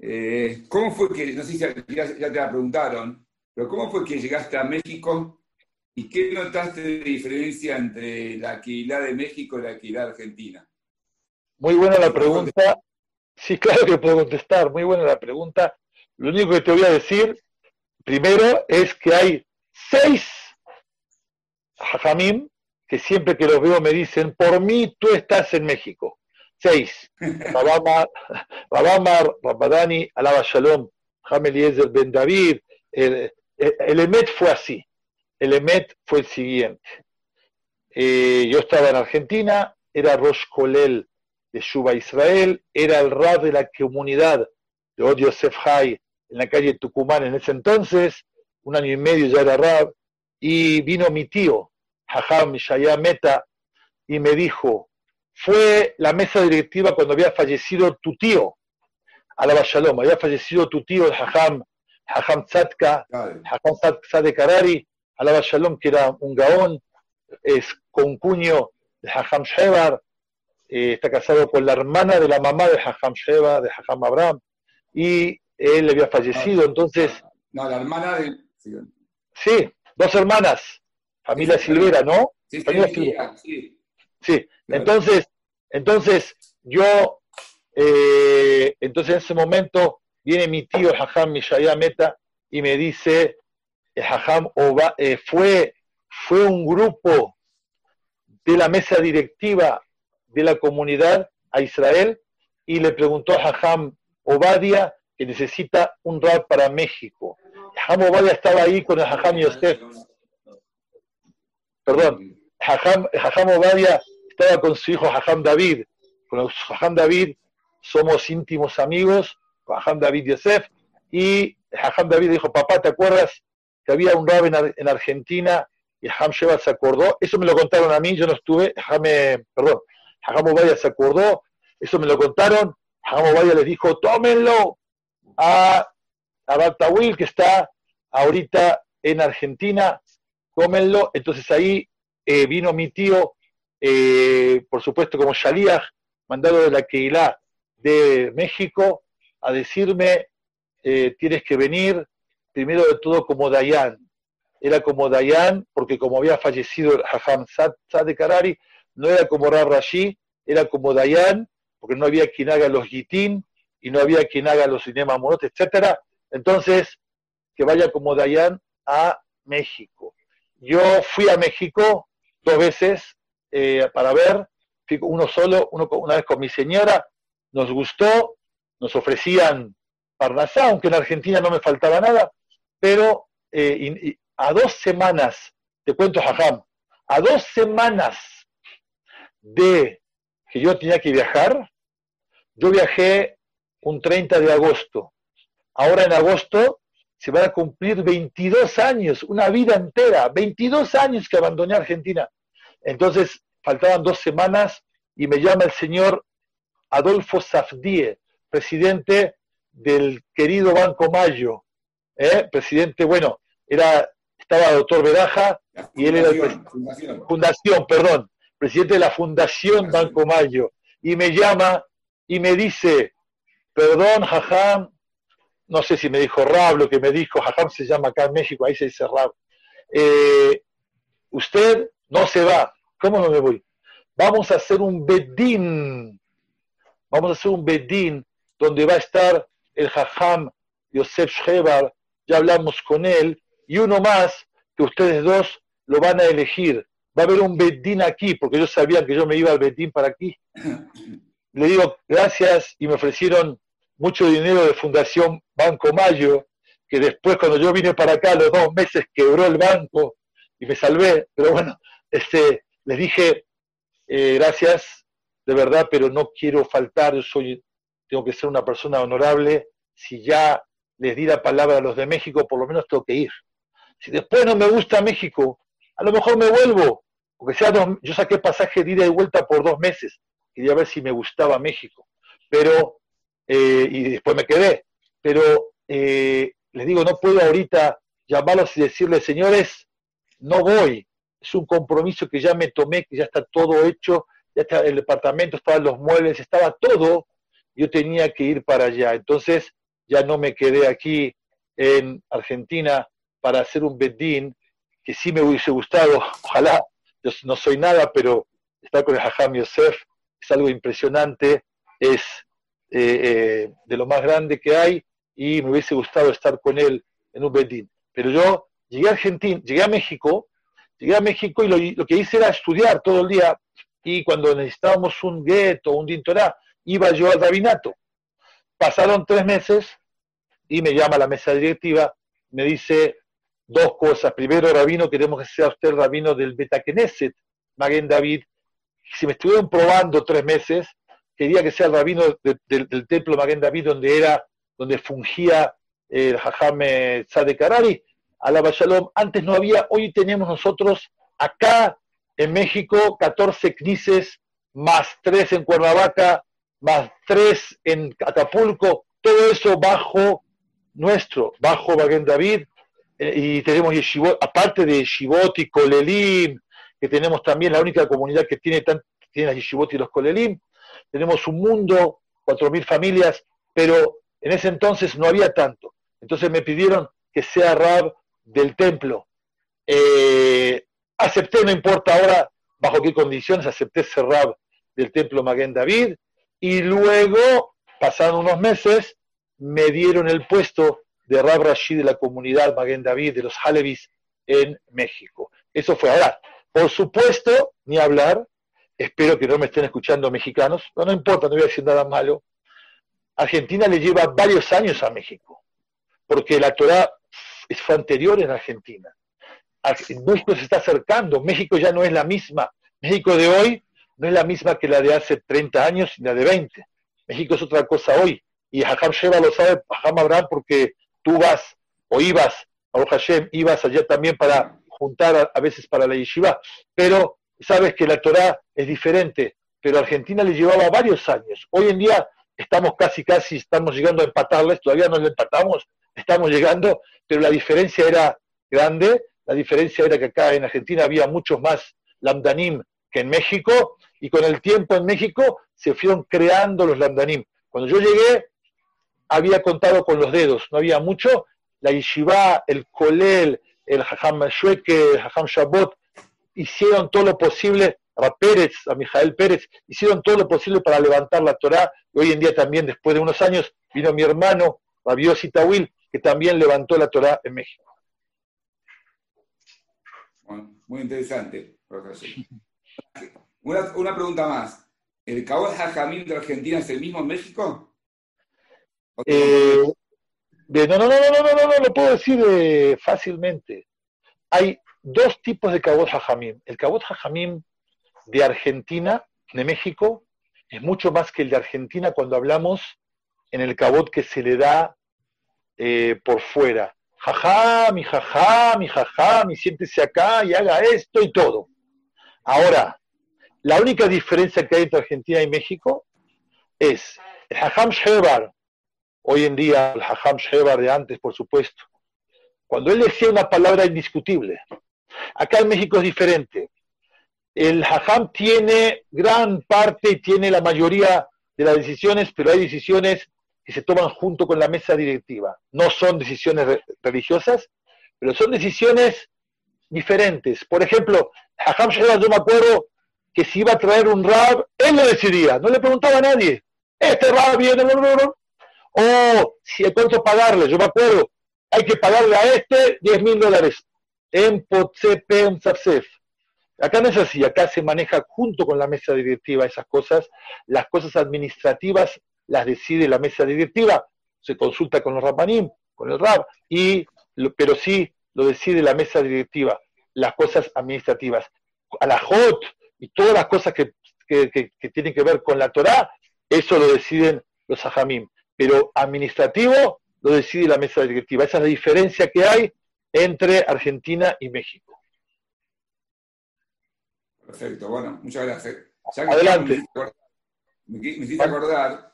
[0.00, 4.18] Eh, ¿Cómo fue que, no sé si ya, te la preguntaron, pero cómo fue que
[4.18, 5.42] llegaste a México
[5.94, 10.66] y qué notaste de diferencia entre la aquilidad de México y la aquilidad argentina?
[11.58, 12.80] Muy buena la pregunta.
[13.36, 14.72] Sí, claro que puedo contestar.
[14.72, 15.76] Muy buena la pregunta.
[16.16, 17.38] Lo único que te voy a decir,
[18.02, 19.46] primero, es que hay
[19.90, 20.26] seis
[21.76, 22.48] hajamim
[22.88, 26.19] que siempre que los veo me dicen, por mí tú estás en México.
[26.62, 27.10] Seis.
[27.18, 28.08] Rabamar,
[29.42, 30.88] Rabadani, Alaba Shalom,
[31.24, 32.58] Hamel Ben David.
[32.92, 34.84] El, Emet fue así.
[35.38, 36.88] El Emet fue el siguiente.
[37.90, 41.08] Eh, yo estaba en Argentina, era Rosh Kolel
[41.52, 44.46] de Shuba Israel, era el Rab de la comunidad
[44.96, 48.24] de Od Yosef Hay en la calle Tucumán en ese entonces,
[48.62, 49.92] un año y medio ya era Rab,
[50.38, 51.72] y vino mi tío,
[52.06, 53.44] Jajam Shaya Meta,
[54.06, 54.89] y me dijo,
[55.42, 58.56] fue la mesa directiva cuando había fallecido tu tío,
[59.36, 61.64] Alaba Shalom, había fallecido tu tío, el Jajam
[62.44, 66.78] Tzadka, Jajam Tzadek Karari, Alaba Shalom, que era un gaón,
[67.42, 68.68] es concuño
[69.00, 70.02] de Jajam Shebar,
[70.68, 74.40] eh, está casado con la hermana de la mamá de Jajam Sheba, de Jajam Abraham,
[74.92, 77.12] y él había fallecido, entonces...
[77.52, 78.36] No, la hermana de...
[79.34, 80.82] Sí, dos hermanas,
[81.24, 82.32] familia Silvera, ¿no?
[82.46, 83.79] Sí, sí, sí.
[84.68, 85.28] Entonces,
[85.70, 87.20] entonces yo,
[87.74, 92.16] eh, entonces en ese momento viene mi tío Jajam Mishaya Meta
[92.50, 93.36] y me dice,
[93.96, 94.48] Jajam
[94.98, 95.74] eh, fue,
[96.08, 97.36] fue un grupo
[98.44, 99.80] de la mesa directiva
[100.28, 102.20] de la comunidad a Israel
[102.66, 107.36] y le preguntó a Jajam Obadia que necesita un rap para México.
[107.74, 109.80] Jajam Obadia estaba ahí con el Jajam Yosef.
[111.84, 114.00] Perdón, Jajam, Jajam Obadia
[114.40, 115.84] estaba con su hijo Jajam David.
[116.28, 117.36] Con Jajam David
[117.82, 120.66] somos íntimos amigos, con Jajam David Yosef,
[121.10, 123.42] y Jajam David dijo, papá, ¿te acuerdas
[123.84, 125.68] que había un rab en, Argentina
[126.00, 127.16] y Jajam Sheba se acordó?
[127.20, 129.02] Eso me lo contaron a mí, yo no estuve, Jajam,
[129.54, 129.80] perdón,
[130.22, 131.42] Jajam se acordó,
[131.78, 132.74] eso me lo contaron,
[133.04, 134.78] Jajam Obadia les dijo, tómenlo
[135.36, 135.86] a,
[136.46, 137.70] a Will, que está
[138.10, 140.00] ahorita en Argentina,
[140.54, 141.10] tómenlo.
[141.14, 141.88] Entonces ahí
[142.26, 143.34] eh, vino mi tío,
[143.80, 145.82] eh, por supuesto como Shaliach,
[146.28, 147.38] mandado de la Keilah
[147.76, 149.02] de México,
[149.40, 150.28] a decirme,
[150.82, 152.06] eh, tienes que venir,
[152.52, 153.98] primero de todo como Dayan.
[154.60, 157.46] Era como Dayan, porque como había fallecido el Hajam
[158.04, 158.58] de Karari,
[158.94, 163.44] no era como Rab Rashi, era como Dayan, porque no había quien haga los gitín
[163.80, 165.96] y no había quien haga los cinemas monos, etc.
[166.30, 166.98] Entonces,
[167.54, 170.14] que vaya como Dayan a México.
[170.58, 172.08] Yo fui a México
[172.42, 173.16] dos veces
[173.50, 174.48] eh, para ver,
[175.02, 177.06] uno solo, una vez con mi señora,
[177.52, 178.36] nos gustó,
[178.80, 179.74] nos ofrecían
[180.16, 182.30] Parnasá, aunque en Argentina no me faltaba nada,
[182.78, 186.62] pero eh, a dos semanas, te cuento Jajam,
[187.06, 188.18] a dos semanas
[189.40, 190.02] de
[190.50, 191.70] que yo tenía que viajar,
[192.54, 193.38] yo viajé
[193.82, 195.12] un 30 de agosto.
[195.74, 196.80] Ahora en agosto
[197.16, 202.28] se van a cumplir 22 años, una vida entera, 22 años que abandoné Argentina.
[202.82, 204.82] Entonces, faltaban dos semanas
[205.16, 206.24] y me llama el señor
[206.90, 209.36] Adolfo Safdie, presidente
[209.72, 211.64] del querido Banco Mayo.
[212.16, 212.48] ¿eh?
[212.50, 215.60] Presidente, bueno, era, estaba el doctor Veraja
[215.94, 217.26] y él era el fundación.
[217.26, 220.72] fundación, perdón, presidente de la Fundación Banco Mayo.
[221.02, 221.84] Y me llama
[222.26, 223.14] y me dice,
[223.72, 224.90] perdón, Jajam,
[225.68, 228.32] no sé si me dijo Rab, lo que me dijo, Jajam se llama acá en
[228.32, 229.32] México, ahí se dice Rab.
[229.92, 230.62] Eh,
[231.30, 232.72] usted no se va.
[233.00, 233.64] ¿Cómo no me voy?
[234.14, 236.20] Vamos a hacer un bedín.
[237.08, 238.26] Vamos a hacer un bedín
[238.58, 240.50] donde va a estar el Jajam
[240.92, 241.92] Yosef Shebar,
[242.26, 244.46] ya hablamos con él, y uno más
[244.76, 246.86] que ustedes dos lo van a elegir.
[247.18, 249.90] Va a haber un bedín aquí, porque ellos sabían que yo me iba al bedín
[249.90, 250.36] para aquí.
[251.52, 253.58] Le digo gracias y me ofrecieron
[253.96, 256.46] mucho dinero de Fundación Banco Mayo,
[256.88, 260.16] que después cuando yo vine para acá, los dos meses quebró el banco
[260.58, 261.78] y me salvé, pero bueno,
[262.10, 263.46] este, les dije,
[264.06, 265.06] eh, gracias,
[265.46, 267.62] de verdad, pero no quiero faltar, soy,
[268.08, 270.62] tengo que ser una persona honorable, si ya
[270.98, 273.30] les di la palabra a los de México, por lo menos tengo que ir.
[273.98, 275.60] Si después no me gusta México,
[275.96, 277.04] a lo mejor me vuelvo,
[277.36, 280.20] porque sea yo saqué pasaje de ida y vuelta por dos meses,
[280.54, 282.08] quería ver si me gustaba México,
[282.48, 283.00] pero
[283.46, 284.84] eh, y después me quedé.
[285.20, 289.88] Pero eh, les digo, no puedo ahorita llamarlos y decirles, señores,
[290.38, 291.06] no voy.
[291.40, 294.96] Es un compromiso que ya me tomé, que ya está todo hecho, ya está el
[294.96, 297.26] departamento, estaban los muebles, estaba todo.
[297.74, 299.14] Yo tenía que ir para allá.
[299.14, 299.72] Entonces
[300.06, 301.34] ya no me quedé aquí
[301.76, 303.08] en Argentina
[303.40, 304.54] para hacer un bedín,
[305.02, 306.18] que sí me hubiese gustado.
[306.44, 306.84] Ojalá,
[307.22, 308.46] yo no soy nada, pero
[308.82, 309.96] estar con el Hajam Yosef
[310.40, 311.64] es algo impresionante.
[311.98, 312.22] Es
[312.90, 315.04] eh, eh, de lo más grande que hay
[315.36, 317.90] y me hubiese gustado estar con él en un bedín.
[318.12, 320.48] Pero yo llegué a Argentina, llegué a México,
[321.00, 323.58] llegué a México y lo, que hice era estudiar todo el día
[324.04, 327.94] y cuando necesitábamos un gueto, un dintorá, iba yo al rabinato.
[328.76, 329.88] Pasaron tres meses
[330.68, 332.14] y me llama la mesa directiva,
[332.50, 333.16] me dice
[333.66, 334.32] dos cosas.
[334.34, 337.34] Primero, rabino, queremos que sea usted rabino del Betakeneset,
[337.76, 338.42] Maguen David.
[339.18, 340.86] Si me estuvieron probando tres meses,
[341.36, 344.44] quería que sea el rabino del templo Maguen David, donde era,
[344.78, 345.74] donde fungía
[346.08, 348.02] el Jajame Sadekarari,
[348.40, 349.08] Alaba Shalom.
[349.14, 351.98] Antes no había, hoy tenemos nosotros acá
[352.36, 354.40] en México 14 knises,
[354.72, 356.42] más 3 en Cuernavaca,
[356.80, 360.42] más 3 en Acapulco, todo eso bajo
[360.94, 362.64] nuestro, bajo Maguen David,
[363.18, 366.58] eh, y tenemos yeshivot, aparte de Yeshivot y Kolelim,
[366.98, 368.82] que tenemos también la única comunidad que tiene,
[369.30, 370.58] tiene las Yeshivot y los Kolelim,
[371.10, 373.44] tenemos un mundo, cuatro mil familias,
[373.74, 375.94] pero en ese entonces no había tanto.
[376.20, 378.14] Entonces me pidieron que sea Rab
[378.52, 379.26] del templo.
[379.86, 380.84] Eh,
[381.18, 384.56] acepté, no importa ahora bajo qué condiciones, acepté ser Rab
[384.96, 386.14] del templo Maguen David
[386.58, 389.16] y luego, pasaron unos meses,
[389.58, 394.10] me dieron el puesto de Rab Rashid de la comunidad Maguen David, de los Halevis
[394.46, 395.50] en México.
[395.72, 396.38] Eso fue ahora.
[396.72, 398.46] Por supuesto, ni hablar
[399.00, 402.04] espero que no me estén escuchando mexicanos, no, no importa, no voy a decir nada
[402.04, 402.42] malo,
[403.34, 405.64] Argentina le lleva varios años a México,
[406.26, 407.10] porque la Torah
[407.74, 409.14] fue anterior en Argentina.
[410.26, 413.84] México se está acercando, México ya no es la misma, México de hoy
[414.16, 416.86] no es la misma que la de hace 30 años ni la de 20.
[417.26, 418.42] México es otra cosa hoy.
[418.70, 420.92] Y Hajam Sheba lo sabe, Hajam Abraham, porque
[421.22, 421.76] tú vas
[422.08, 422.54] o ibas,
[422.92, 426.60] a Hashem, ibas allá también para juntar a, veces para la yeshiva,
[426.94, 431.66] pero sabes que la Torah es diferente, pero Argentina le llevaba varios años.
[431.70, 435.88] Hoy en día estamos casi, casi, estamos llegando a empatarles, todavía no le empatamos,
[436.20, 438.38] estamos llegando, pero la diferencia era
[438.70, 443.96] grande, la diferencia era que acá en Argentina había muchos más lamdanim que en México,
[444.20, 447.42] y con el tiempo en México se fueron creando los lamdanim.
[447.68, 448.46] Cuando yo llegué,
[449.28, 451.46] había contado con los dedos, no había mucho,
[451.80, 455.94] la yeshiva, el kolel, el Jajam Shueke, el Jajam Shabot,
[456.54, 461.42] hicieron todo lo posible, a Pérez, a Mijael Pérez, hicieron todo lo posible para levantar
[461.42, 465.50] la Torah, y hoy en día también, después de unos años, vino mi hermano, Rabiosi
[465.50, 467.84] Tawil, que también levantó la Torah en México.
[470.86, 471.78] muy interesante,
[473.62, 474.88] una, una, pregunta más.
[475.24, 477.94] ¿El Kabot Jajamín de Argentina es el mismo en México?
[479.26, 479.84] Eh,
[480.68, 483.86] no, no, no, no, no, no, no, lo puedo decir eh, fácilmente.
[484.50, 486.60] Hay dos tipos de Kabot Jajamim.
[486.64, 487.62] El Kabot Jajamim
[488.26, 490.24] de Argentina, de México,
[490.68, 492.82] es mucho más que el de Argentina cuando hablamos
[493.50, 494.96] en el Kabot que se le da
[495.82, 496.94] eh, por fuera.
[497.16, 501.68] Jajam, mi jajam, mi jajam, y siéntese acá y haga esto y todo.
[502.44, 503.00] Ahora,
[503.62, 506.04] la única diferencia que hay entre Argentina y México
[506.78, 507.18] es
[507.48, 508.52] el jajam Shebar,
[509.22, 511.82] hoy en día el Hajam Shebar de antes, por supuesto,
[512.66, 514.60] cuando él decía una palabra indiscutible.
[515.34, 516.68] Acá en México es diferente.
[517.54, 521.26] El Hajam tiene gran parte y tiene la mayoría
[521.56, 523.30] de las decisiones, pero hay decisiones
[523.64, 525.58] que se toman junto con la mesa directiva.
[525.72, 527.68] No son decisiones religiosas,
[528.18, 529.28] pero son decisiones
[529.88, 530.64] diferentes.
[530.64, 532.86] Por ejemplo, Hajam Shebar, yo me acuerdo
[533.32, 536.64] que si iba a traer un rab, él lo decidía, no le preguntaba a nadie.
[536.98, 537.84] Este rab viene,
[538.92, 541.30] o si hay cuánto pagarle, yo me acuerdo,
[541.70, 543.84] hay que pagarle a este 10 mil dólares
[544.32, 546.06] en en Sapsef.
[546.78, 550.28] Acá no es así, acá se maneja junto con la mesa directiva esas cosas,
[550.66, 552.18] las cosas administrativas
[552.50, 554.04] las decide la mesa directiva,
[554.40, 557.06] se consulta con los rabanim, con el rab, y,
[557.56, 559.78] pero sí lo decide la mesa directiva,
[560.14, 561.46] las cosas administrativas.
[562.00, 562.64] A la JOT
[562.98, 563.94] y todas las cosas que,
[564.92, 566.10] tienen que ver con la Torah,
[566.48, 571.44] eso lo deciden los ajamim pero administrativo lo decide la mesa directiva.
[571.44, 572.70] Esa es la diferencia que hay
[573.10, 575.02] entre Argentina y México.
[577.46, 578.76] Perfecto, bueno, muchas gracias.
[579.16, 579.82] Adelante.
[580.86, 582.09] Me, hiciste acordar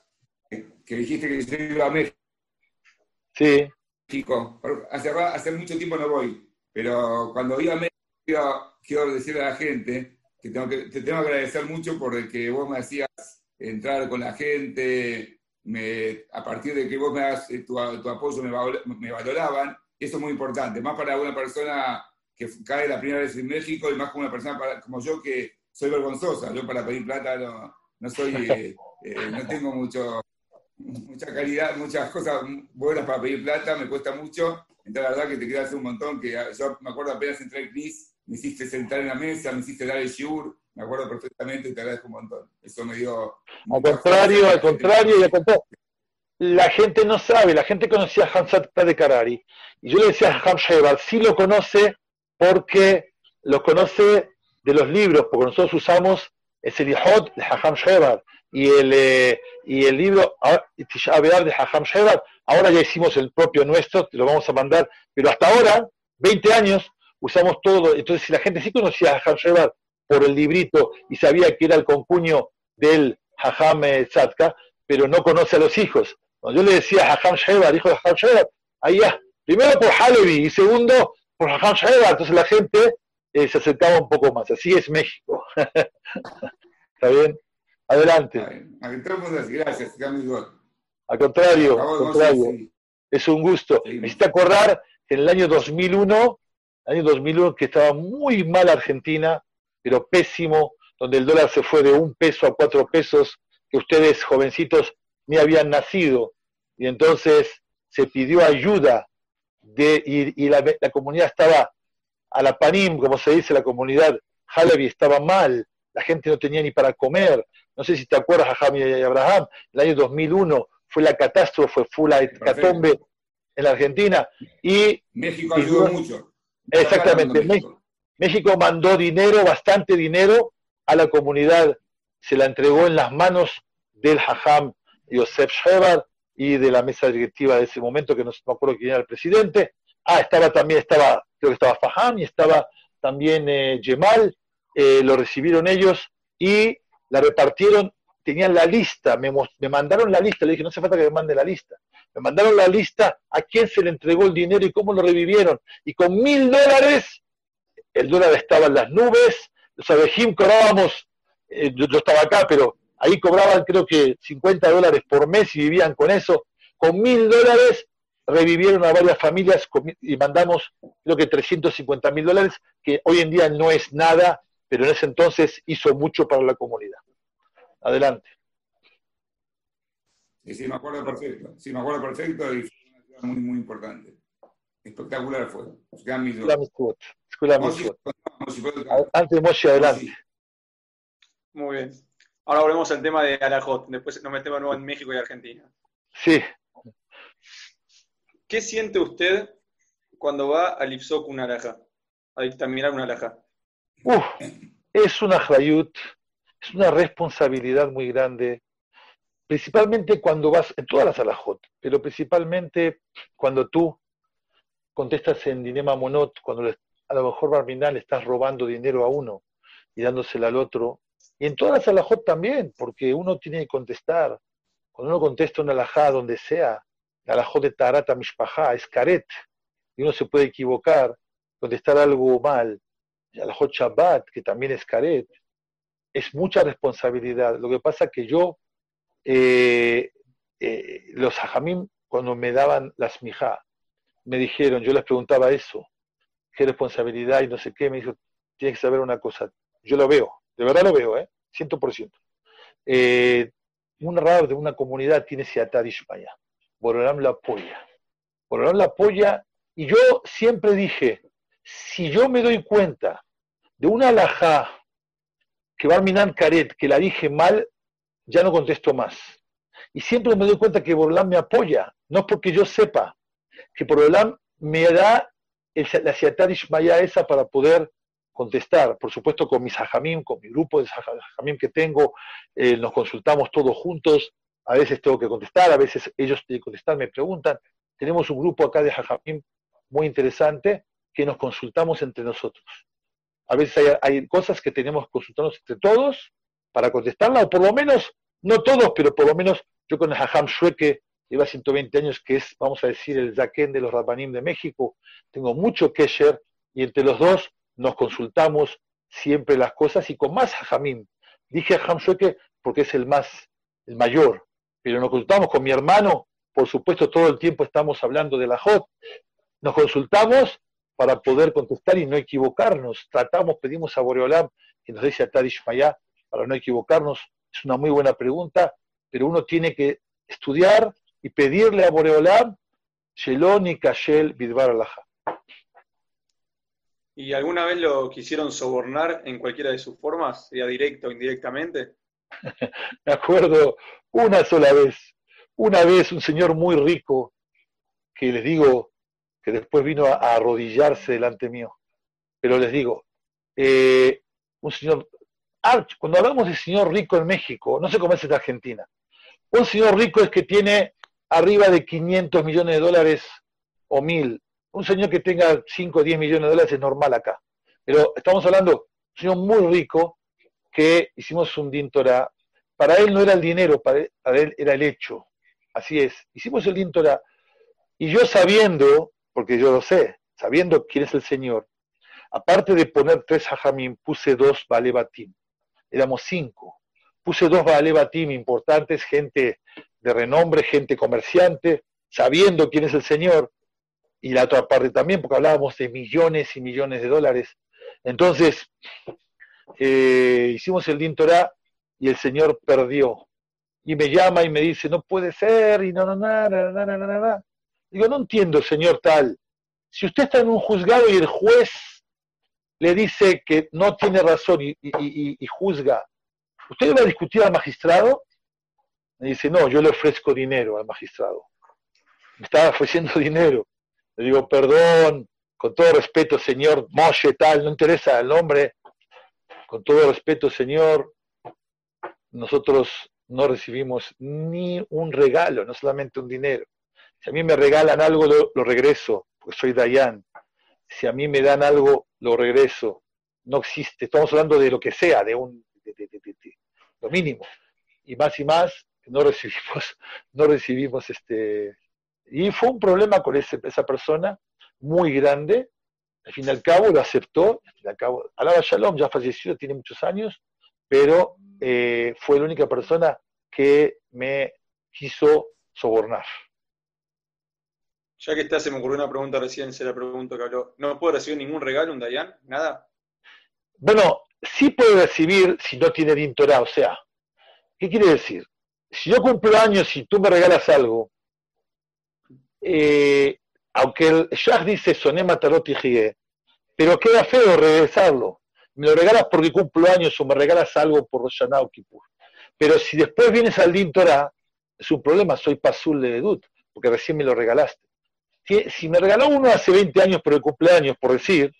[0.87, 2.17] que dijiste que yo iba a México.
[3.33, 3.69] Sí.
[4.07, 4.61] México.
[4.89, 7.91] Hace, hace mucho tiempo no voy, pero cuando iba a México,
[8.81, 12.49] quiero, decirle a la gente que, tengo que te tengo que agradecer mucho por que
[12.49, 13.09] vos me hacías
[13.59, 15.41] entrar con la gente,
[16.31, 20.31] a partir de que vos me das eh, tu, apoyo me, valoraban, eso es muy
[20.31, 22.01] importante, más para una persona
[22.33, 25.51] que cae la primera vez en México y más como una persona como yo que
[25.69, 30.21] soy vergonzosa, yo para pedir plata no, soy, eh, eh, no tengo mucho,
[30.87, 32.41] mucha calidad, muchas cosas
[32.73, 36.19] buenas para pedir plata, me cuesta mucho, entonces la verdad que te hacer un montón,
[36.19, 39.59] que yo me acuerdo apenas entré al CNIS, me hiciste sentar en la mesa, me
[39.59, 42.51] hiciste dar el shiur, me acuerdo perfectamente y te agradezco un montón.
[42.61, 43.35] Eso me dio...
[43.71, 45.63] Al contrario, al contrario, y al contrario.
[46.39, 49.43] La gente no sabe, la gente conocía a Hamzat de Karari.
[49.81, 51.95] Y yo le decía a Ham Shebar, sí lo conoce
[52.37, 54.29] porque lo conoce
[54.61, 56.31] de los libros, porque nosotros usamos
[56.61, 62.23] el Ihot de Hajam Shebar y el, eh, y el libro de Hajam Shebar.
[62.45, 65.87] Ahora ya hicimos el propio nuestro, te lo vamos a mandar, pero hasta ahora,
[66.17, 66.89] 20 años,
[67.19, 67.95] usamos todo.
[67.95, 69.73] Entonces, si la gente sí conocía a Hajam Shebar
[70.07, 75.57] por el librito y sabía que era el concuño del Hajam Tzadka, pero no conoce
[75.57, 76.15] a los hijos.
[76.39, 78.49] Cuando yo le decía Hajam Shebar, hijo de Hajam Shebar,
[78.81, 82.95] ahí ya, primero por Halevi y segundo por Hajam Shebar, entonces la gente
[83.33, 84.49] eh, se acercaba un poco más.
[84.49, 85.43] Así es México.
[85.55, 87.37] ¿Está bien?
[87.87, 88.67] Adelante.
[89.49, 89.95] Gracias,
[91.07, 92.69] Al contrario, al contrario.
[93.09, 93.81] Es un gusto.
[93.85, 96.39] Me hiciste acordar que en el año 2001,
[96.85, 99.41] el año 2001 que estaba muy mal Argentina,
[99.81, 104.23] pero pésimo, donde el dólar se fue de un peso a cuatro pesos, que ustedes
[104.23, 104.93] jovencitos
[105.27, 106.33] ni habían nacido,
[106.77, 109.07] y entonces se pidió ayuda
[109.61, 111.71] de, y, la, comunidad estaba
[112.31, 114.17] a la panim, como se dice, la comunidad
[114.47, 115.65] Halevi estaba mal,
[115.97, 117.43] la gente no tenía ni para comer.
[117.75, 122.11] No sé si te acuerdas, Jami y Abraham, el año 2001 fue la catástrofe, fue
[122.11, 122.99] la hecatombe
[123.55, 124.29] en la Argentina.
[124.61, 126.31] Y México ayudó mucho.
[126.69, 127.43] Exactamente.
[127.43, 127.81] México.
[128.19, 130.53] México mandó dinero, bastante dinero,
[130.85, 131.75] a la comunidad.
[132.21, 133.49] Se la entregó en las manos
[133.93, 134.73] del Hajam
[135.07, 138.91] Yosef Shebar y de la mesa directiva de ese momento, que no me acuerdo quién
[138.91, 139.73] era el presidente.
[140.05, 142.67] Ah, estaba también, estaba, creo que estaba Faham y estaba
[143.01, 144.37] también eh, Yemal.
[144.79, 146.07] Eh, lo recibieron ellos
[146.37, 146.77] y
[147.09, 147.91] la repartieron.
[148.23, 150.45] Tenían la lista, me, me mandaron la lista.
[150.45, 151.75] Le dije, no hace falta que me mande la lista.
[152.13, 155.59] Me mandaron la lista a quién se le entregó el dinero y cómo lo revivieron.
[155.83, 157.23] Y con mil dólares,
[157.91, 161.07] el dólar estaba en las nubes, los abejim cobrábamos,
[161.49, 165.95] eh, yo, estaba acá, pero ahí cobraban creo que 50 dólares por mes y vivían
[165.95, 166.45] con eso.
[166.77, 167.87] Con mil dólares
[168.27, 169.67] revivieron a varias familias
[170.01, 170.71] y mandamos
[171.03, 172.53] creo que 350 mil dólares,
[172.83, 176.55] que hoy en día no es nada, pero en ese entonces hizo mucho para la
[176.55, 176.99] comunidad.
[177.81, 178.29] Adelante.
[180.43, 181.53] Sí, sí, me acuerdo perfecto.
[181.57, 184.17] Sí, me acuerdo perfecto y fue muy, muy importante.
[184.83, 185.65] Espectacular fue.
[189.13, 190.17] Antes de Moshe, adelante.
[191.53, 191.91] Muy bien.
[192.45, 193.87] Ahora volvemos al tema de Arajot.
[193.89, 195.69] Después nos metemos nuevo en México y Argentina.
[196.13, 196.41] Sí.
[198.47, 199.49] ¿Qué siente usted
[200.17, 201.77] cuando va al Ipsok una alaja?
[202.35, 203.37] A dictaminar una alaja.
[204.93, 205.95] Es una hayut,
[206.61, 208.61] es una responsabilidad muy grande
[209.47, 213.01] principalmente cuando vas, en todas las alajot, pero principalmente
[213.35, 213.97] cuando tú
[214.93, 216.69] contestas en Dinema Monot, cuando
[217.09, 219.43] a lo mejor Barminal estás robando dinero a uno
[219.95, 220.99] y dándoselo al otro,
[221.39, 224.37] y en todas las alajot también, porque uno tiene que contestar.
[224.91, 226.83] Cuando uno contesta una alajá donde sea,
[227.23, 229.25] la alajot de Tarata Mishpajá es caret,
[229.95, 231.15] y uno se puede equivocar,
[231.59, 232.79] contestar algo mal,
[233.37, 235.27] la alajot Shabbat, que también es caret,
[236.13, 237.59] es mucha responsabilidad.
[237.59, 238.57] Lo que pasa que yo
[239.23, 240.11] eh,
[240.59, 243.63] eh, los hajamim, cuando me daban las mijá,
[244.25, 245.85] me dijeron, yo les preguntaba eso,
[246.53, 248.15] qué responsabilidad y no sé qué, me dijo,
[248.57, 249.51] tienes que saber una cosa,
[249.83, 251.29] yo lo veo, de verdad lo veo, ¿eh?
[251.57, 252.11] 100%.
[252.85, 253.51] Eh,
[253.99, 256.35] un rab de una comunidad tiene Siatad Ishmaya,
[256.79, 257.85] Borolam la apoya,
[258.49, 261.21] Borolam la apoya, y yo siempre dije,
[261.63, 263.23] si yo me doy cuenta
[263.77, 264.69] de una alajá
[265.77, 267.67] que va a Minan Karet, que la dije mal,
[268.25, 269.17] ya no contesto más.
[269.93, 273.15] Y siempre me doy cuenta que Borolán me apoya, no porque yo sepa,
[273.73, 275.31] que Borolán me da
[276.03, 277.91] la siatad Ishmaya esa para poder
[278.33, 278.97] contestar.
[278.97, 282.15] Por supuesto, con mis hajamim, con mi grupo de hajamim que tengo,
[282.55, 284.33] eh, nos consultamos todos juntos.
[284.65, 287.57] A veces tengo que contestar, a veces ellos tienen que contestar, me preguntan.
[287.97, 289.41] Tenemos un grupo acá de hajamim
[289.89, 292.65] muy interesante que nos consultamos entre nosotros.
[293.47, 296.33] A veces hay, cosas que tenemos que consultarnos entre todos
[296.71, 300.17] para contestarla, o por lo menos, no todos, pero por lo menos yo con el
[300.17, 304.31] Hajam Shueke, lleva 120 años, que es, vamos a decir, el Zaken de los Rabbanim
[304.31, 304.97] de México,
[305.31, 306.41] tengo mucho kesher,
[306.73, 308.79] y entre los dos nos consultamos
[309.09, 311.05] siempre las cosas, y con más Hajamim.
[311.49, 313.49] Dije Hajam Shueke porque es el más,
[313.85, 314.45] el mayor,
[314.81, 318.57] pero nos consultamos con mi hermano, por supuesto todo el tiempo estamos hablando de la
[318.57, 318.85] Jot,
[319.61, 320.59] nos consultamos
[320.97, 323.07] para poder contestar y no equivocarnos.
[323.09, 324.49] Tratamos, pedimos a Boreolam
[324.83, 327.19] que nos dice a Tadish Maya para no equivocarnos,
[327.53, 328.75] es una muy buena pregunta,
[329.09, 332.55] pero uno tiene que estudiar y pedirle a Boreolam,
[333.15, 335.07] Shelon y Kashel Bidbar Alaha.
[337.15, 341.95] ¿Y alguna vez lo quisieron sobornar en cualquiera de sus formas, sea directo o indirectamente?
[343.05, 343.77] Me acuerdo
[344.11, 345.15] una sola vez,
[345.55, 347.33] una vez un señor muy rico,
[348.13, 348.91] que les digo,
[349.47, 351.73] que después vino a, arrodillarse delante mío,
[352.37, 353.05] pero les digo,
[353.55, 354.21] eh,
[354.59, 355.07] un señor
[355.97, 358.85] cuando hablamos de señor rico en México, no sé cómo es en Argentina.
[359.51, 360.95] Un señor rico es que tiene
[361.29, 363.23] arriba de 500 millones de dólares
[363.87, 364.41] o mil.
[364.73, 367.39] Un señor que tenga 5 o 10 millones de dólares es normal acá.
[367.85, 368.83] Pero estamos hablando de un
[369.15, 370.19] señor muy rico
[370.69, 372.29] que hicimos un dintora.
[372.75, 375.27] Para él no era el dinero, para él, era el hecho.
[375.73, 376.13] Así es.
[376.33, 377.21] Hicimos el dintora.
[377.97, 381.67] Y yo sabiendo, porque yo lo sé, sabiendo quién es el Señor,
[382.31, 385.31] aparte de poner tres hajamim, puse dos balebatim
[385.91, 386.79] éramos cinco.
[387.23, 389.59] Puse dos Batim importantes, gente
[389.99, 393.51] de renombre, gente comerciante, sabiendo quién es el Señor,
[394.21, 397.55] y la otra parte también, porque hablábamos de millones y millones de dólares.
[398.03, 398.71] Entonces,
[399.77, 401.15] eh, hicimos el Din
[401.99, 403.27] y el Señor perdió.
[403.83, 407.07] Y me llama y me dice, no puede ser, y no, no, nada, nada, nada,
[407.07, 407.43] nada.
[407.89, 409.37] Digo, no entiendo, señor tal.
[409.89, 411.69] Si usted está en un juzgado y el juez
[412.79, 416.05] le dice que no tiene razón y, juzga,
[416.69, 418.23] ¿usted va a discutir al magistrado?
[419.19, 421.45] Me dice, no, yo le ofrezco dinero al magistrado.
[422.37, 423.67] Me estaba ofreciendo dinero.
[424.15, 428.75] Le digo, perdón, con todo respeto, señor Moshe, tal, no interesa el nombre,
[429.67, 431.13] con todo respeto, señor,
[432.31, 432.89] nosotros
[433.27, 436.65] no recibimos ni un regalo, no solamente un dinero.
[437.19, 440.23] Si a mí me regalan algo, lo, regreso, porque soy Dayan.
[440.87, 443.03] Si a mí me dan algo, lo regreso.
[443.45, 444.05] No existe.
[444.05, 445.65] Estamos hablando de lo que sea, de un
[447.01, 447.45] lo mínimo.
[448.03, 449.97] Y más y más, no recibimos,
[450.33, 451.77] no recibimos este.
[452.25, 454.37] Y fue un problema con ese, esa persona
[454.79, 455.69] muy grande.
[456.25, 457.61] Al fin y al cabo lo aceptó.
[457.65, 460.41] Al fin y al cabo, Alaba Shalom ya falleció, tiene muchos años,
[460.87, 463.17] pero eh, fue la única persona
[463.49, 464.53] que me
[464.91, 466.25] quiso sobornar.
[468.19, 470.75] Ya que está, se me ocurrió una pregunta recién, se la pregunto habló.
[470.77, 472.35] ¿No puede recibir ningún regalo un Dayan?
[472.43, 472.87] ¿Nada?
[473.77, 476.61] Bueno, sí puede recibir si no tiene dintorá.
[476.61, 476.97] O sea,
[477.77, 478.43] ¿qué quiere decir?
[478.89, 481.11] Si yo cumplo años y tú me regalas algo,
[482.61, 483.39] eh,
[483.73, 485.75] aunque el Shah dice Sonema Tarot y
[486.75, 488.41] pero queda feo regresarlo
[488.77, 492.03] me lo regalas porque cumplo años o me regalas algo por Roshaná o Kippur.
[492.57, 493.91] Pero si después vienes al Din
[494.77, 497.86] es un problema, soy Pasul de Edut, porque recién me lo regalaste.
[498.47, 501.51] Si, me regaló uno hace 20 años por el cumpleaños, por decir,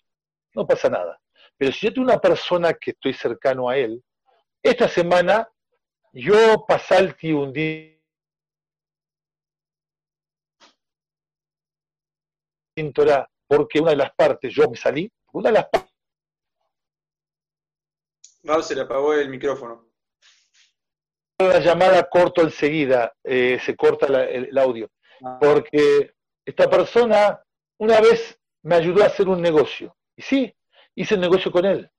[0.54, 1.20] no pasa nada.
[1.56, 4.02] Pero si yo tengo una persona que estoy cercano a él,
[4.62, 5.48] esta semana
[6.12, 7.94] yo pasalti un día
[13.48, 15.88] porque una de las partes, yo me salí, una de las partes
[18.48, 19.86] no, se le apagó el micrófono.
[21.38, 24.90] La llamada corto enseguida, eh, se corta el, audio.
[25.22, 25.38] Ah.
[25.40, 26.14] Porque
[26.48, 27.42] esta persona
[27.78, 29.94] una vez me ayudó a hacer un negocio.
[30.16, 30.54] Y sí,
[30.94, 31.90] hice el negocio con él.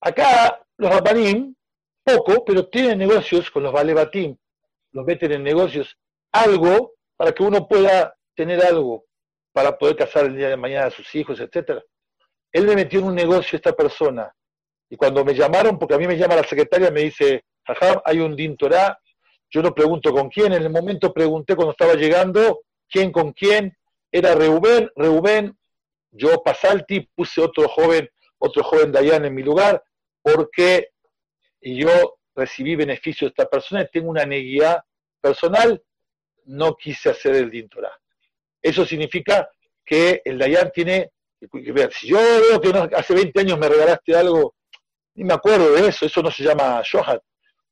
[0.00, 1.54] Acá los Rabanim,
[2.02, 4.36] poco, pero tienen negocios con los Valebatim,
[4.90, 5.96] los meten en negocios,
[6.32, 9.06] algo para que uno pueda tener algo
[9.52, 11.80] para poder casar el día de mañana a sus hijos, etc.
[12.52, 14.34] Él me metió en un negocio esta persona
[14.90, 18.18] y cuando me llamaron, porque a mí me llama la secretaria, me dice, ajá, hay
[18.18, 18.98] un Dintorá,
[19.48, 23.76] yo no pregunto con quién, en el momento pregunté cuando estaba llegando, quién con quién,
[24.10, 25.56] era Reubén, Reubén,
[26.10, 28.08] yo Pasalti, puse otro joven,
[28.38, 29.82] otro joven Dayan en mi lugar,
[30.22, 30.90] porque
[31.60, 34.84] yo recibí beneficio de esta persona y tengo una neguía
[35.20, 35.82] personal,
[36.44, 37.92] no quise hacer el Dintorá.
[38.62, 39.48] Eso significa
[39.84, 41.10] que el Dayan tiene,
[41.92, 44.54] si yo veo que hace 20 años me regalaste algo
[45.16, 47.22] ni me acuerdo de eso, eso no se llama Shohat,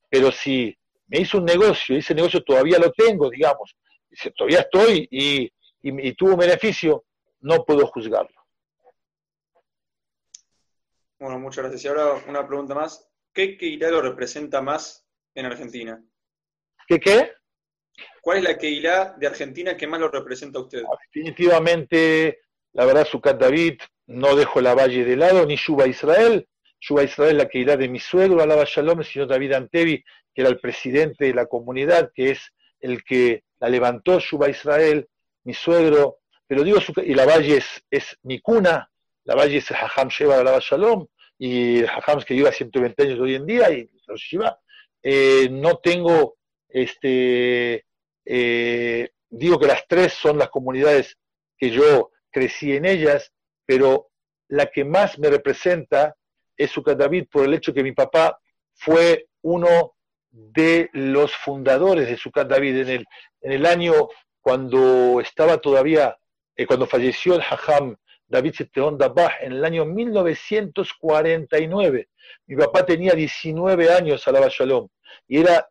[0.09, 3.77] pero si me hizo un negocio y ese negocio todavía lo tengo, digamos,
[4.15, 5.53] si todavía estoy y,
[5.83, 7.05] y, tuvo un beneficio,
[7.41, 8.35] no puedo juzgarlo.
[11.19, 11.85] Bueno, muchas gracias.
[11.85, 13.09] Y ahora una pregunta más.
[13.33, 15.05] ¿Qué Keilah lo representa más
[15.35, 16.03] en Argentina?
[16.87, 17.33] ¿Qué qué?
[18.21, 20.83] ¿Cuál es la Keilah de Argentina que más lo representa a usted?
[21.12, 22.41] Definitivamente,
[22.73, 26.47] la verdad, Sucat David, no dejo la valle de lado, ni Yuba Israel,
[26.81, 30.05] Yuba Israel, la que de mi suegro, Alaba Shalom, el señor David Antevi,
[30.35, 35.09] que era el presidente de la comunidad, que es el que la levantó, Yuba Israel,
[35.45, 38.91] mi suegro, pero digo, y la valle es, mi cuna,
[39.25, 41.07] la valle es el Hajam Sheba Alaba Shalom,
[41.39, 44.59] y el Hajam que lleva 120 años hoy en día, y Shiva,
[45.03, 46.37] eh, no tengo,
[46.69, 47.87] este,
[48.27, 51.17] eh, digo que las tres son las comunidades
[51.57, 53.33] que yo crecí en ellas,
[53.65, 54.11] pero
[54.49, 56.15] la que más me representa
[56.55, 58.39] es Sukkot David por el hecho que mi papá
[58.75, 59.95] fue uno
[60.35, 63.05] de los fundadores de Sukkot David en el,
[63.41, 64.09] en el año
[64.41, 66.16] cuando estaba todavía,
[66.57, 67.95] eh, cuando falleció el Hajam
[68.26, 72.09] David Seteón Dabah en el año 1949.
[72.47, 74.89] Mi papá tenía 19 años, alaba Shalom,
[75.28, 75.68] y era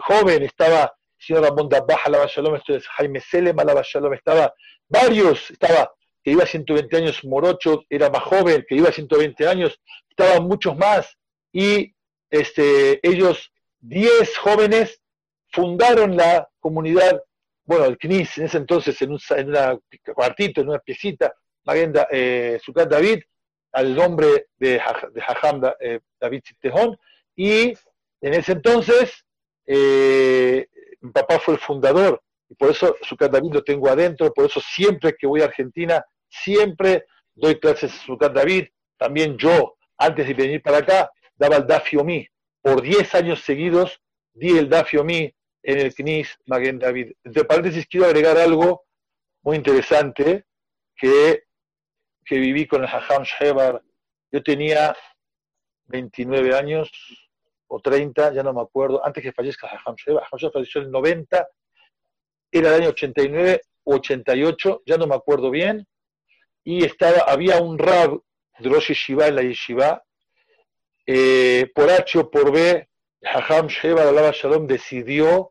[0.00, 2.60] joven, estaba el señor Ramón Dabah, alaba Shalom,
[2.96, 4.54] Jaime Selem, alaba Shalom, estaba
[4.88, 5.92] varios, estaba
[6.22, 10.44] que iba a 120 años, Morocho era más joven, que iba a 120 años, estaban
[10.44, 11.18] muchos más,
[11.52, 11.92] y
[12.30, 13.50] este, ellos,
[13.80, 15.00] 10 jóvenes,
[15.52, 17.22] fundaron la comunidad,
[17.64, 19.78] bueno, el CNIS, en ese entonces, en un en una
[20.14, 23.20] cuartito, en una piecita, Magenda eh, Sukat David,
[23.72, 24.80] al nombre de,
[25.12, 26.96] de Jajam eh, David Tejón,
[27.34, 27.74] y
[28.20, 29.24] en ese entonces,
[29.66, 30.66] eh,
[31.00, 34.60] mi papá fue el fundador, y por eso Sukat David lo tengo adentro, por eso
[34.60, 38.66] siempre que voy a Argentina Siempre doy clases Sukkot David.
[38.96, 42.26] También yo, antes de venir para acá, daba el Dafio Mi.
[42.66, 44.02] Por 10 años seguidos
[44.34, 47.12] di el Dafio Mi en el Knis Maguen David.
[47.22, 48.86] Entre paréntesis, quiero agregar algo
[49.42, 50.46] muy interesante
[50.96, 51.44] que,
[52.24, 53.80] que viví con el Hajam Shebar.
[54.32, 54.96] Yo tenía
[55.84, 56.90] 29 años
[57.68, 60.24] o 30, ya no me acuerdo, antes que fallezca Hajam Shebar.
[60.24, 61.48] Hajam Shebar falleció en el 90,
[62.50, 65.86] era el año 89 o 88, ya no me acuerdo bien
[66.64, 68.20] y estaba, había un rab
[68.58, 70.02] de Rosh Yeshiva en la Yeshiva,
[71.06, 72.88] eh, por H o por B,
[73.22, 75.50] Hajam Sheba Alaba Shalom decidió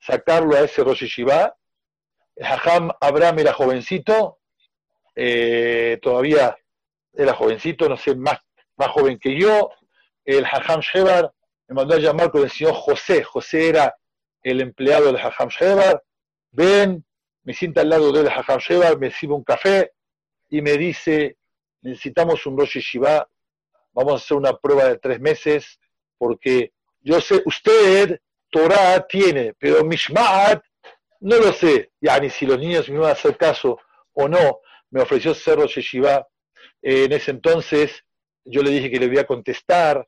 [0.00, 1.56] sacarlo a ese Rosh Yeshiva.
[2.40, 4.38] Hajam Abraham era jovencito,
[5.14, 6.56] eh, todavía
[7.12, 8.38] era jovencito, no sé, más,
[8.76, 9.70] más joven que yo.
[10.24, 11.32] El Hajam Shebar
[11.68, 13.22] me mandó a llamar con el señor José.
[13.24, 13.96] José era
[14.42, 16.02] el empleado del Hajam Shebar.
[16.50, 17.04] Ven,
[17.42, 19.92] me sienta al lado del Hajam Shebar, me sirve un café
[20.48, 21.38] y me dice,
[21.80, 23.26] necesitamos un Rosh Yeshiva,
[23.96, 25.80] vamos a hacer una prueba de tres meses,
[26.18, 28.20] porque yo sé, usted
[28.50, 30.62] Torah tiene, pero Mishmaat
[31.20, 31.92] no lo sé.
[32.00, 33.78] Ya ni si los niños me van a hacer caso
[34.12, 36.26] o no, me ofreció ser Rosh Yeshiva.
[36.82, 38.04] en ese entonces
[38.44, 40.06] yo le dije que le voy a contestar,